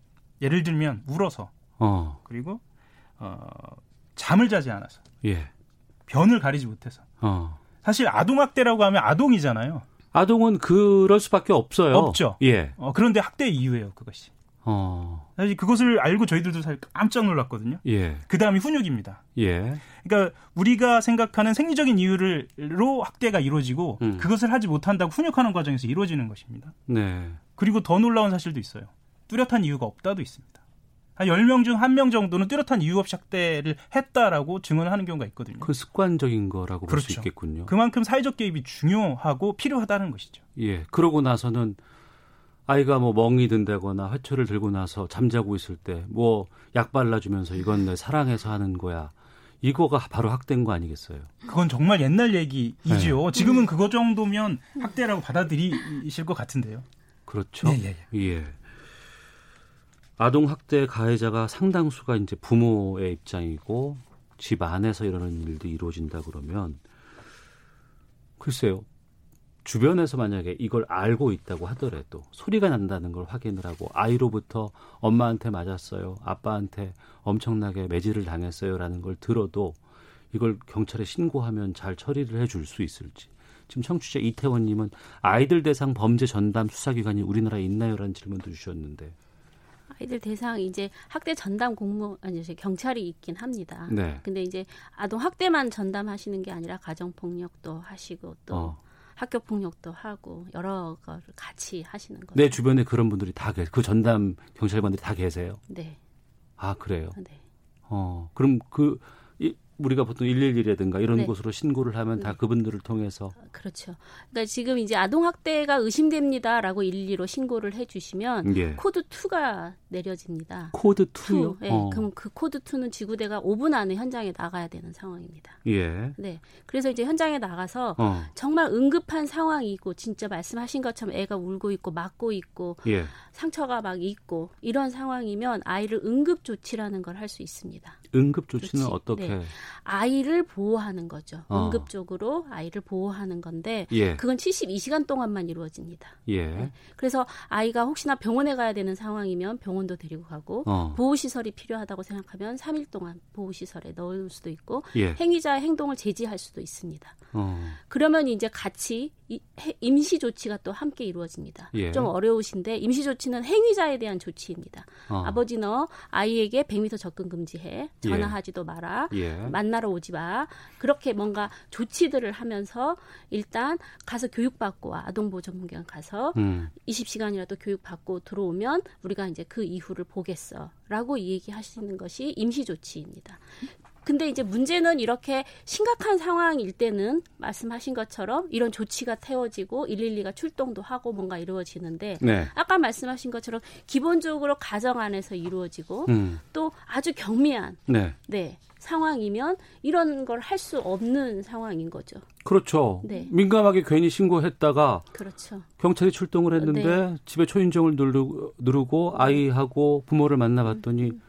예를 0.41 0.63
들면 0.63 1.03
울어서. 1.07 1.49
어. 1.79 2.19
그리고 2.23 2.59
어, 3.19 3.47
잠을 4.15 4.49
자지 4.49 4.69
않아서. 4.71 5.01
예. 5.25 5.49
변을 6.07 6.39
가리지 6.39 6.67
못해서. 6.67 7.01
어. 7.21 7.57
사실 7.83 8.07
아동학대라고 8.07 8.83
하면 8.83 9.01
아동이잖아요. 9.03 9.81
아동은 10.11 10.57
그럴 10.57 11.19
수밖에 11.19 11.53
없어요. 11.53 11.95
없죠. 11.95 12.37
예. 12.41 12.73
어, 12.77 12.91
그런데 12.91 13.19
학대 13.19 13.47
이유예요, 13.47 13.93
그것이. 13.93 14.31
어. 14.69 15.25
사실 15.37 15.55
그것을 15.55 15.99
알고 15.99 16.25
저희들도 16.25 16.61
사실 16.61 16.77
깜짝 16.93 17.25
놀랐거든요. 17.25 17.79
예. 17.87 18.17
그 18.27 18.37
다음이 18.37 18.59
훈육입니다. 18.59 19.23
예. 19.37 19.79
그러니까 20.03 20.37
우리가 20.55 20.99
생각하는 20.99 21.53
생리적인 21.53 21.97
이유로 21.97 23.01
학대가 23.01 23.39
이루어지고 23.39 23.99
음. 24.01 24.17
그것을 24.17 24.51
하지 24.51 24.67
못한다고 24.67 25.09
훈육하는 25.11 25.53
과정에서 25.53 25.87
이루어지는 25.87 26.27
것입니다. 26.27 26.73
네. 26.85 27.31
그리고 27.55 27.81
더 27.81 27.97
놀라운 27.97 28.29
사실도 28.29 28.59
있어요. 28.59 28.83
뚜렷한 29.29 29.63
이유가 29.63 29.85
없다도 29.85 30.21
있습니다. 30.21 30.61
한 31.15 31.27
10명 31.27 31.63
중 31.63 31.79
1명 31.79 32.11
정도는 32.11 32.47
뚜렷한 32.47 32.81
이유 32.81 32.99
없이 32.99 33.15
학대를 33.15 33.77
했다라고 33.95 34.61
증언하는 34.61 35.05
경우가 35.05 35.25
있거든요. 35.27 35.59
그 35.59 35.73
습관적인 35.73 36.49
거라고 36.49 36.85
그렇죠. 36.85 37.07
볼수 37.07 37.19
있겠군요. 37.19 37.65
그만큼 37.65 38.03
사회적 38.03 38.37
개입이 38.37 38.63
중요하고 38.63 39.53
필요하다는 39.53 40.11
것이죠. 40.11 40.43
예. 40.59 40.83
그러고 40.91 41.21
나서는 41.21 41.75
아이가 42.67 42.99
뭐 42.99 43.13
멍이 43.13 43.47
든다거나 43.47 44.11
회초를 44.11 44.45
들고 44.45 44.69
나서 44.71 45.07
잠자고 45.07 45.55
있을 45.55 45.77
때 45.77 46.03
뭐 46.09 46.45
약 46.75 46.91
발라주면서 46.91 47.55
이건 47.55 47.85
내 47.85 47.95
사랑해서 47.95 48.51
하는 48.51 48.77
거야. 48.77 49.11
이거가 49.61 49.97
바로 50.11 50.29
학대인 50.29 50.63
거 50.63 50.73
아니겠어요? 50.73 51.19
그건 51.47 51.67
정말 51.69 52.01
옛날 52.01 52.35
얘기이죠. 52.35 53.25
네. 53.25 53.31
지금은 53.31 53.65
그거 53.65 53.89
정도면 53.89 54.59
학대라고 54.79 55.21
받아들이실 55.21 56.25
것 56.25 56.35
같은데요. 56.35 56.83
그렇죠. 57.25 57.67
예, 57.69 57.73
예, 57.83 57.95
예. 58.13 58.19
예. 58.35 58.45
아동 60.17 60.47
학대 60.47 60.85
가해자가 60.85 61.47
상당수가 61.47 62.17
이제 62.17 62.35
부모의 62.35 63.13
입장이고 63.13 63.97
집 64.37 64.61
안에서 64.61 65.05
이러는 65.05 65.41
일도 65.41 65.67
이루어진다 65.67 66.21
그러면 66.21 66.77
글쎄요. 68.37 68.83
주변에서 69.67 70.15
만약에 70.15 70.55
이걸 70.59 70.85
알고 70.87 71.33
있다고 71.33 71.65
하더라도 71.67 72.23
소리가 72.31 72.69
난다는 72.69 73.11
걸 73.11 73.25
확인을 73.25 73.65
하고 73.65 73.89
아이로부터 73.91 74.71
엄마한테 75.01 75.49
맞았어요. 75.49 76.15
아빠한테 76.23 76.93
엄청나게 77.23 77.87
매질을 77.87 78.23
당했어요라는 78.23 79.01
걸 79.01 79.17
들어도 79.19 79.73
이걸 80.33 80.57
경찰에 80.67 81.03
신고하면 81.03 81.73
잘 81.73 81.97
처리를 81.97 82.39
해줄 82.39 82.65
수 82.65 82.81
있을지. 82.81 83.27
지금 83.67 83.83
청취자 83.83 84.19
이태원 84.19 84.63
님은 84.63 84.89
아이들 85.19 85.63
대상 85.63 85.93
범죄 85.93 86.25
전담 86.25 86.69
수사기관이 86.69 87.21
우리나라에 87.21 87.61
있나요라는 87.63 88.13
질문도 88.13 88.49
주셨는데. 88.51 89.11
아이들 89.99 90.21
대상 90.21 90.61
이제 90.61 90.89
학대 91.09 91.35
전담 91.35 91.75
공무 91.75 92.17
아니 92.21 92.41
경찰이 92.41 93.05
있긴 93.09 93.35
합니다. 93.35 93.89
네. 93.91 94.17
근데 94.23 94.43
이제 94.43 94.63
아동 94.95 95.19
학대만 95.19 95.69
전담하시는 95.69 96.41
게 96.41 96.51
아니라 96.51 96.77
가정 96.77 97.11
폭력도 97.11 97.79
하시고 97.79 98.37
또 98.45 98.55
어. 98.55 98.86
학교 99.17 99.39
폭력도 99.39 99.91
하고 99.91 100.45
여러 100.53 100.95
거를 101.03 101.23
같이 101.35 101.81
하시는 101.81 102.19
거죠. 102.21 102.35
내 102.35 102.51
주변에 102.51 102.83
그런 102.83 103.09
분들이 103.09 103.33
다 103.33 103.51
계세요. 103.51 103.69
그 103.71 103.81
전담 103.81 104.35
경찰관들이 104.53 105.01
다 105.01 105.15
계세요. 105.15 105.59
네. 105.67 105.97
아 106.55 106.75
그래요. 106.75 107.09
네. 107.17 107.41
어, 107.89 108.29
그럼 108.35 108.59
그 108.69 108.99
우리가 109.77 110.03
보통 110.03 110.27
111이라든가 110.27 111.01
이런 111.01 111.17
네. 111.17 111.25
곳으로 111.25 111.51
신고를 111.51 111.95
하면 111.97 112.19
다 112.19 112.31
네. 112.31 112.37
그분들을 112.37 112.79
통해서 112.79 113.29
그렇죠. 113.51 113.95
그러니까 114.29 114.45
지금 114.45 114.77
이제 114.77 114.95
아동 114.95 115.25
학대가 115.25 115.75
의심됩니다라고 115.75 116.83
112로 116.83 117.27
신고를 117.27 117.73
해 117.73 117.85
주시면 117.85 118.55
예. 118.57 118.73
코드 118.73 119.03
2가 119.03 119.73
내려집니다. 119.89 120.71
코드 120.73 121.05
2요? 121.05 121.57
2. 121.57 121.59
네. 121.61 121.69
어. 121.71 121.89
그럼 121.91 122.11
그 122.13 122.29
코드 122.29 122.59
2는 122.59 122.91
지구대가 122.91 123.41
5분 123.41 123.73
안에 123.73 123.95
현장에 123.95 124.33
나가야 124.35 124.67
되는 124.67 124.91
상황입니다. 124.93 125.59
예. 125.67 126.13
네. 126.17 126.39
그래서 126.65 126.89
이제 126.89 127.03
현장에 127.03 127.37
나가서 127.37 127.95
어. 127.97 128.23
정말 128.35 128.67
응급한 128.71 129.27
상황이고 129.27 129.93
진짜 129.93 130.27
말씀하신 130.27 130.81
것처럼 130.81 131.15
애가 131.15 131.35
울고 131.37 131.71
있고 131.71 131.91
맞고 131.91 132.31
있고 132.31 132.77
예. 132.87 133.05
상처가 133.37 133.81
막 133.83 134.01
있고 134.01 134.49
이런 134.61 134.89
상황이면 134.89 135.61
아이를 135.63 136.01
응급 136.03 136.43
조치라는 136.43 137.03
걸 137.03 137.17
할 137.17 137.27
수 137.29 137.41
있습니다. 137.43 137.93
응급 138.15 138.47
조치는 138.49 138.83
조치. 138.85 138.93
어떻게? 138.93 139.27
네. 139.27 139.41
아이를 139.83 140.43
보호하는 140.43 141.07
거죠. 141.07 141.43
어. 141.49 141.65
응급적으로 141.65 142.45
아이를 142.49 142.81
보호하는 142.81 143.41
건데 143.41 143.85
예. 143.91 144.15
그건 144.15 144.37
72시간 144.37 145.05
동안만 145.05 145.49
이루어집니다. 145.49 146.09
예. 146.29 146.47
네. 146.47 146.71
그래서 146.95 147.25
아이가 147.47 147.83
혹시나 147.85 148.15
병원에 148.15 148.55
가야 148.55 148.73
되는 148.73 148.95
상황이면 148.95 149.57
병원도 149.59 149.97
데리고 149.97 150.23
가고 150.23 150.63
어. 150.65 150.93
보호 150.95 151.15
시설이 151.15 151.51
필요하다고 151.51 152.03
생각하면 152.03 152.55
3일 152.55 152.89
동안 152.91 153.19
보호 153.33 153.51
시설에 153.51 153.91
넣을 153.95 154.29
수도 154.29 154.49
있고 154.49 154.83
예. 154.95 155.13
행위자의 155.13 155.61
행동을 155.61 155.95
제지할 155.95 156.37
수도 156.37 156.61
있습니다. 156.61 157.15
어. 157.33 157.59
그러면 157.87 158.27
이제 158.27 158.47
같이 158.47 159.11
임시 159.81 160.17
조치가 160.19 160.57
또 160.63 160.71
함께 160.71 161.03
이루어집니다. 161.03 161.71
예. 161.73 161.91
좀 161.91 162.05
어려우신데 162.05 162.77
임시 162.77 163.03
조치 163.03 163.26
는 163.29 163.43
행위자에 163.43 163.97
대한 163.97 164.19
조치입니다. 164.19 164.85
어. 165.09 165.23
아버지 165.25 165.57
너 165.57 165.87
아이에게 166.09 166.63
100m 166.63 166.97
접근 166.97 167.27
금지해. 167.29 167.89
전화하지도 168.01 168.63
마라. 168.63 169.09
예. 169.13 169.35
만나러 169.35 169.89
오지 169.89 170.11
마. 170.13 170.47
그렇게 170.77 171.13
뭔가 171.13 171.49
조치들을 171.71 172.31
하면서 172.31 172.95
일단 173.29 173.77
가서 174.05 174.27
교육받고 174.27 174.95
아동보호 174.95 175.41
전문기관 175.41 175.85
가서 175.85 176.33
음. 176.37 176.69
20시간이라도 176.87 177.57
교육받고 177.59 178.21
들어오면 178.21 178.81
우리가 179.03 179.27
이제 179.27 179.43
그 179.47 179.63
이후를 179.63 180.05
보겠어 180.05 180.71
라고 180.89 181.19
얘기하시는 181.19 181.97
것이 181.97 182.33
임시 182.37 182.63
조치입니다. 182.63 183.39
근데 184.07 184.29
이제 184.29 184.41
문제는 184.41 185.01
이렇게 185.01 185.43
심각한 185.65 186.17
상황일 186.17 186.71
때는 186.71 187.23
말씀하신 187.39 187.93
것처럼 187.93 188.47
이런 188.51 188.71
조치가 188.71 189.15
태워지고 189.15 189.87
112가 189.87 190.33
출동도 190.33 190.81
하고 190.81 191.11
뭔가 191.11 191.37
이루어지는데 191.37 192.15
네. 192.21 192.45
아까 192.55 192.77
말씀하신 192.77 193.31
것처럼 193.31 193.59
기본적으로 193.85 194.55
가정 194.61 195.01
안에서 195.01 195.35
이루어지고 195.35 196.05
음. 196.07 196.39
또 196.53 196.71
아주 196.85 197.11
경미한 197.13 197.75
네. 197.85 198.13
네. 198.29 198.57
상황이면 198.79 199.57
이런 199.81 200.23
걸 200.23 200.39
할 200.39 200.57
수 200.57 200.79
없는 200.79 201.41
상황인 201.41 201.89
거죠. 201.89 202.15
그렇죠. 202.45 203.01
네. 203.03 203.27
민감하게 203.29 203.83
괜히 203.85 204.09
신고했다가 204.09 205.03
그렇죠. 205.11 205.61
경찰이 205.79 206.11
출동을 206.13 206.53
했는데 206.53 206.83
네. 206.85 207.15
집에 207.25 207.45
초인종을 207.45 207.97
누르고, 207.97 208.53
누르고 208.57 209.15
아이하고 209.17 210.03
부모를 210.05 210.37
만나봤더니 210.37 211.09
음. 211.09 211.21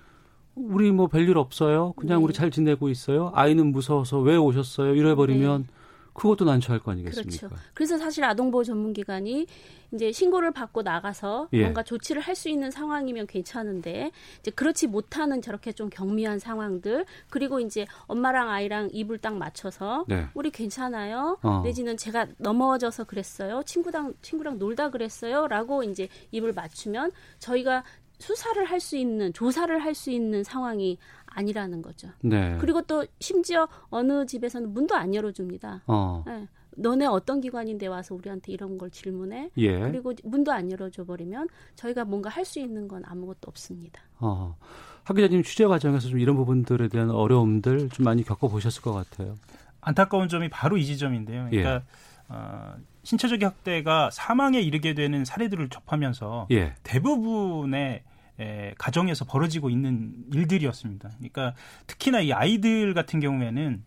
우리 0.59 0.91
뭐 0.91 1.07
별일 1.07 1.39
없어요. 1.39 1.93
그냥 1.97 2.19
네. 2.19 2.25
우리 2.25 2.33
잘 2.33 2.51
지내고 2.51 2.89
있어요. 2.89 3.31
아이는 3.35 3.73
무서워서 3.73 4.19
왜 4.21 4.37
오셨어요? 4.37 4.95
이래 4.95 5.15
버리면 5.15 5.63
네. 5.63 5.75
그것도 6.15 6.45
난처할 6.47 6.81
거 6.81 6.91
아니겠습니까? 6.91 7.47
그렇죠. 7.47 7.57
그래서 7.75 7.97
사실 7.97 8.25
아동보호 8.25 8.65
전문기관이 8.65 9.47
이제 9.95 10.11
신고를 10.11 10.51
받고 10.51 10.83
나가서 10.83 11.49
예. 11.53 11.63
뭔가 11.63 11.85
조치를 11.85 12.21
할 12.21 12.35
수 12.35 12.49
있는 12.49 12.71
상황이면 12.73 13.27
괜찮은데 13.29 14.11
이제 14.41 14.51
그렇지 14.51 14.89
못하는 14.89 15.41
저렇게 15.41 15.73
좀 15.73 15.89
경미한 15.91 16.41
상황들 16.41 17.05
그리고 17.31 17.59
이제 17.61 17.87
엄마랑 18.07 18.51
아이랑 18.51 18.91
입을 18.93 19.19
딱 19.19 19.37
맞춰서 19.37 20.05
네. 20.09 20.27
우리 20.35 20.51
괜찮아요 20.51 21.39
어. 21.43 21.63
내지는 21.65 21.97
제가 21.97 22.27
넘어져서 22.37 23.05
그랬어요 23.05 23.63
친구랑 23.65 24.15
친구랑 24.23 24.59
놀다 24.59 24.91
그랬어요라고 24.91 25.85
이제 25.85 26.09
입을 26.33 26.53
맞추면 26.53 27.13
저희가 27.39 27.83
수사를 28.19 28.65
할 28.65 28.81
수 28.81 28.97
있는 28.97 29.33
조사를 29.33 29.79
할 29.83 29.95
수 29.95 30.11
있는 30.11 30.43
상황이 30.45 30.99
아니라는 31.27 31.83
거죠. 31.83 32.09
네. 32.21 32.57
그리고 32.61 32.83
또 32.83 33.07
심지어 33.21 33.69
어느 33.91 34.27
집에서는 34.27 34.73
문도 34.73 34.95
안 34.97 35.15
열어줍니다. 35.15 35.83
어. 35.87 36.23
네. 36.27 36.47
너네 36.77 37.07
어떤 37.07 37.41
기관인데 37.41 37.89
와서 37.89 38.15
우리한테 38.15 38.53
이런 38.53 38.79
걸 38.79 38.91
질문해? 38.91 39.51
예. 39.57 39.79
그리고 39.81 40.13
문도 40.23 40.53
안 40.53 40.71
열어줘 40.71 41.05
버리면 41.05 41.49
저희가 41.75 42.05
뭔가 42.05 42.31
할 42.31 42.45
수 42.45 42.61
있는 42.61 42.87
건 42.87 43.03
아무것도 43.05 43.41
없습니다. 43.49 44.01
어. 44.21 44.57
하 45.03 45.15
기자님 45.15 45.43
취재 45.43 45.65
과정에서 45.67 46.09
좀 46.09 46.19
이런 46.21 46.37
부분들에 46.37 46.87
대한 46.89 47.11
어려움들 47.11 47.89
좀 47.91 48.05
많이 48.05 48.23
겪어보셨을 48.23 48.83
것 48.83 48.93
같아요. 48.93 49.35
안타까운 49.81 50.29
점이 50.29 50.51
바로 50.51 50.77
이 50.77 50.85
지점인데요. 50.85 51.49
그러니까 51.51 51.75
예. 51.77 51.83
어, 52.29 52.75
신체적 53.03 53.43
학대가 53.43 54.11
사망에 54.13 54.61
이르게 54.61 54.95
되는 54.95 55.25
사례들을 55.25 55.71
접하면서 55.71 56.49
예. 56.53 56.75
대부분의 56.85 58.03
에, 58.41 58.75
가정에서 58.79 59.25
벌어지고 59.25 59.71
있는 59.71 60.15
일들이었습니다. 60.33 61.11
그러니까 61.19 61.55
특히나 61.87 62.21
이 62.21 62.33
아이들 62.33 62.95
같은 62.95 63.21
경우에는 63.21 63.83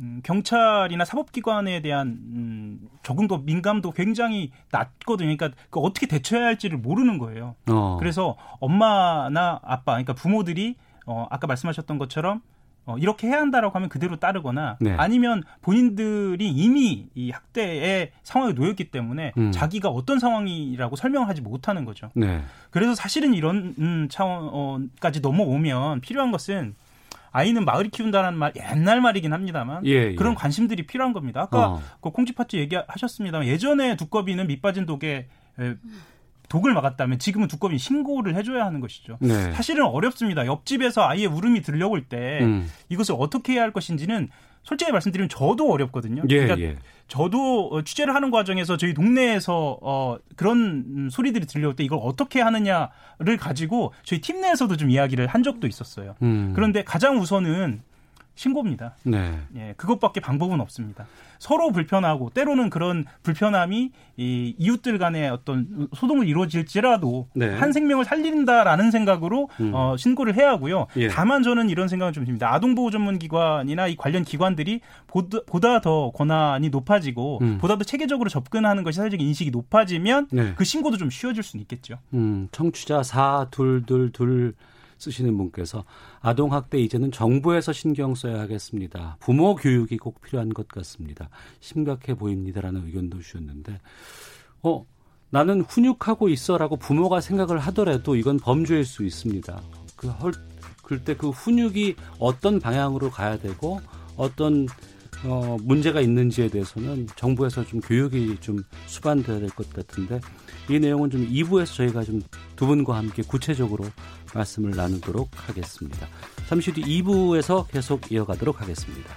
음, 0.00 0.20
경찰이나 0.22 1.04
사법기관에 1.04 1.82
대한 1.82 2.08
음, 2.08 2.88
적응도 3.02 3.38
민감도 3.38 3.90
굉장히 3.92 4.52
낮거든요. 4.70 5.36
그러니까 5.36 5.50
그 5.70 5.80
어떻게 5.80 6.06
대처해야 6.06 6.46
할지를 6.46 6.78
모르는 6.78 7.18
거예요. 7.18 7.56
어. 7.68 7.96
그래서 7.98 8.36
엄마나 8.60 9.58
아빠, 9.62 9.92
그러니까 9.92 10.12
부모들이 10.12 10.76
어, 11.06 11.26
아까 11.30 11.46
말씀하셨던 11.46 11.98
것처럼 11.98 12.42
어, 12.88 12.96
이렇게 12.96 13.28
해야 13.28 13.40
한다라고 13.40 13.74
하면 13.74 13.90
그대로 13.90 14.16
따르거나 14.16 14.78
네. 14.80 14.94
아니면 14.96 15.42
본인들이 15.60 16.48
이미 16.48 17.06
이 17.14 17.30
학대의 17.30 18.12
상황에 18.22 18.54
놓였기 18.54 18.90
때문에 18.90 19.34
음. 19.36 19.52
자기가 19.52 19.90
어떤 19.90 20.18
상황이라고 20.18 20.96
설명을 20.96 21.28
하지 21.28 21.42
못하는 21.42 21.84
거죠. 21.84 22.10
네. 22.14 22.40
그래서 22.70 22.94
사실은 22.94 23.34
이런 23.34 23.74
음, 23.78 24.08
차원까지 24.10 25.20
넘어오면 25.20 26.00
필요한 26.00 26.32
것은 26.32 26.74
아이는 27.30 27.66
마을이 27.66 27.90
키운다는 27.90 28.38
말 28.38 28.54
옛날 28.56 29.02
말이긴 29.02 29.34
합니다만 29.34 29.84
예, 29.84 29.90
예. 29.90 30.14
그런 30.14 30.34
관심들이 30.34 30.86
필요한 30.86 31.12
겁니다. 31.12 31.42
아까 31.42 31.72
어. 31.72 31.82
그 32.00 32.10
콩쥐팥쥐 32.10 32.56
얘기하셨습니다만 32.56 33.46
예전에 33.46 33.96
두꺼비는 33.96 34.46
밑빠진 34.46 34.86
독에 34.86 35.28
독을 36.48 36.72
막았다면 36.74 37.18
지금은 37.18 37.48
두꺼비 37.48 37.78
신고를 37.78 38.34
해줘야 38.34 38.64
하는 38.64 38.80
것이죠. 38.80 39.18
네. 39.20 39.52
사실은 39.52 39.84
어렵습니다. 39.84 40.46
옆집에서 40.46 41.06
아이의 41.06 41.26
울음이 41.26 41.62
들려올 41.62 42.04
때 42.04 42.40
음. 42.42 42.68
이것을 42.88 43.14
어떻게 43.18 43.54
해야 43.54 43.62
할 43.62 43.72
것인지는 43.72 44.28
솔직히 44.62 44.92
말씀드리면 44.92 45.28
저도 45.30 45.72
어렵거든요. 45.72 46.22
예, 46.28 46.42
그러니까 46.42 46.60
예. 46.60 46.76
저도 47.06 47.68
어, 47.68 47.82
취재를 47.82 48.14
하는 48.14 48.30
과정에서 48.30 48.76
저희 48.76 48.92
동네에서 48.92 49.78
어, 49.80 50.18
그런 50.36 51.08
소리들이 51.10 51.46
들려올 51.46 51.74
때 51.74 51.84
이걸 51.84 51.98
어떻게 52.02 52.40
하느냐를 52.42 53.38
가지고 53.38 53.94
저희 54.04 54.20
팀 54.20 54.42
내에서도 54.42 54.76
좀 54.76 54.90
이야기를 54.90 55.26
한 55.26 55.42
적도 55.42 55.66
있었어요. 55.66 56.16
음. 56.22 56.52
그런데 56.54 56.84
가장 56.84 57.18
우선은 57.18 57.80
신고입니다. 58.38 58.94
네. 59.02 59.36
예, 59.56 59.74
그것밖에 59.76 60.20
방법은 60.20 60.60
없습니다. 60.60 61.06
서로 61.40 61.72
불편하고 61.72 62.30
때로는 62.30 62.70
그런 62.70 63.04
불편함이 63.24 63.90
이 64.16 64.54
이웃들 64.58 64.98
간의 64.98 65.28
어떤 65.30 65.88
소동을 65.94 66.28
이루어질지라도 66.28 67.28
네. 67.34 67.52
한 67.54 67.72
생명을 67.72 68.04
살린다라는 68.04 68.92
생각으로 68.92 69.48
음. 69.60 69.72
어, 69.74 69.96
신고를 69.96 70.36
해야 70.36 70.50
하고요. 70.50 70.86
예. 70.96 71.08
다만 71.08 71.42
저는 71.42 71.68
이런 71.68 71.88
생각을 71.88 72.12
좀 72.12 72.24
듭니다. 72.24 72.52
아동보호 72.54 72.92
전문기관이나 72.92 73.88
이 73.88 73.96
관련 73.96 74.22
기관들이 74.22 74.80
보다, 75.08 75.38
보다 75.46 75.80
더 75.80 76.12
권한이 76.12 76.70
높아지고 76.70 77.40
음. 77.42 77.58
보다 77.58 77.76
더 77.76 77.82
체계적으로 77.82 78.30
접근하는 78.30 78.84
것이 78.84 78.98
사회적 78.98 79.20
인식이 79.20 79.50
높아지면 79.50 80.28
네. 80.30 80.52
그 80.54 80.64
신고도 80.64 80.96
좀 80.96 81.10
쉬워질 81.10 81.42
수는 81.42 81.62
있겠죠. 81.62 81.98
음, 82.14 82.48
청취자 82.52 83.02
4222 83.02 84.52
쓰시는 84.98 85.36
분께서 85.36 85.84
아동학대 86.20 86.78
이제는 86.80 87.12
정부에서 87.12 87.72
신경 87.72 88.14
써야 88.14 88.40
하겠습니다. 88.40 89.16
부모 89.20 89.54
교육이 89.54 89.96
꼭 89.98 90.20
필요한 90.20 90.50
것 90.50 90.68
같습니다. 90.68 91.28
심각해 91.60 92.14
보입니다라는 92.14 92.86
의견도 92.86 93.20
주셨는데, 93.20 93.80
어, 94.62 94.84
나는 95.30 95.60
훈육하고 95.62 96.28
있어라고 96.28 96.76
부모가 96.76 97.20
생각을 97.20 97.58
하더라도 97.58 98.16
이건 98.16 98.38
범죄일 98.38 98.84
수 98.84 99.04
있습니다. 99.04 99.60
그 99.96 100.08
헐, 100.08 100.32
그때 100.82 101.14
그 101.16 101.30
훈육이 101.30 101.96
어떤 102.18 102.60
방향으로 102.60 103.10
가야 103.10 103.38
되고 103.38 103.80
어떤 104.16 104.66
어, 105.24 105.56
문제가 105.62 106.00
있는지에 106.00 106.48
대해서는 106.48 107.08
정부에서 107.16 107.64
좀 107.64 107.80
교육이 107.80 108.38
좀 108.40 108.62
수반돼야 108.86 109.40
될 109.40 109.50
것 109.50 109.68
같은데 109.72 110.20
이 110.70 110.78
내용은 110.78 111.10
좀 111.10 111.28
2부에서 111.28 111.74
저희가 111.74 112.04
좀 112.04 112.22
두 112.58 112.66
분과 112.66 112.96
함께 112.96 113.22
구체적으로 113.22 113.84
말씀을 114.38 114.70
나누도록 114.70 115.30
하겠습니다. 115.34 116.06
잠시 116.48 116.72
뒤 116.72 117.02
2부에서 117.02 117.68
계속 117.68 118.10
이어가도록 118.10 118.60
하겠습니다. 118.60 119.14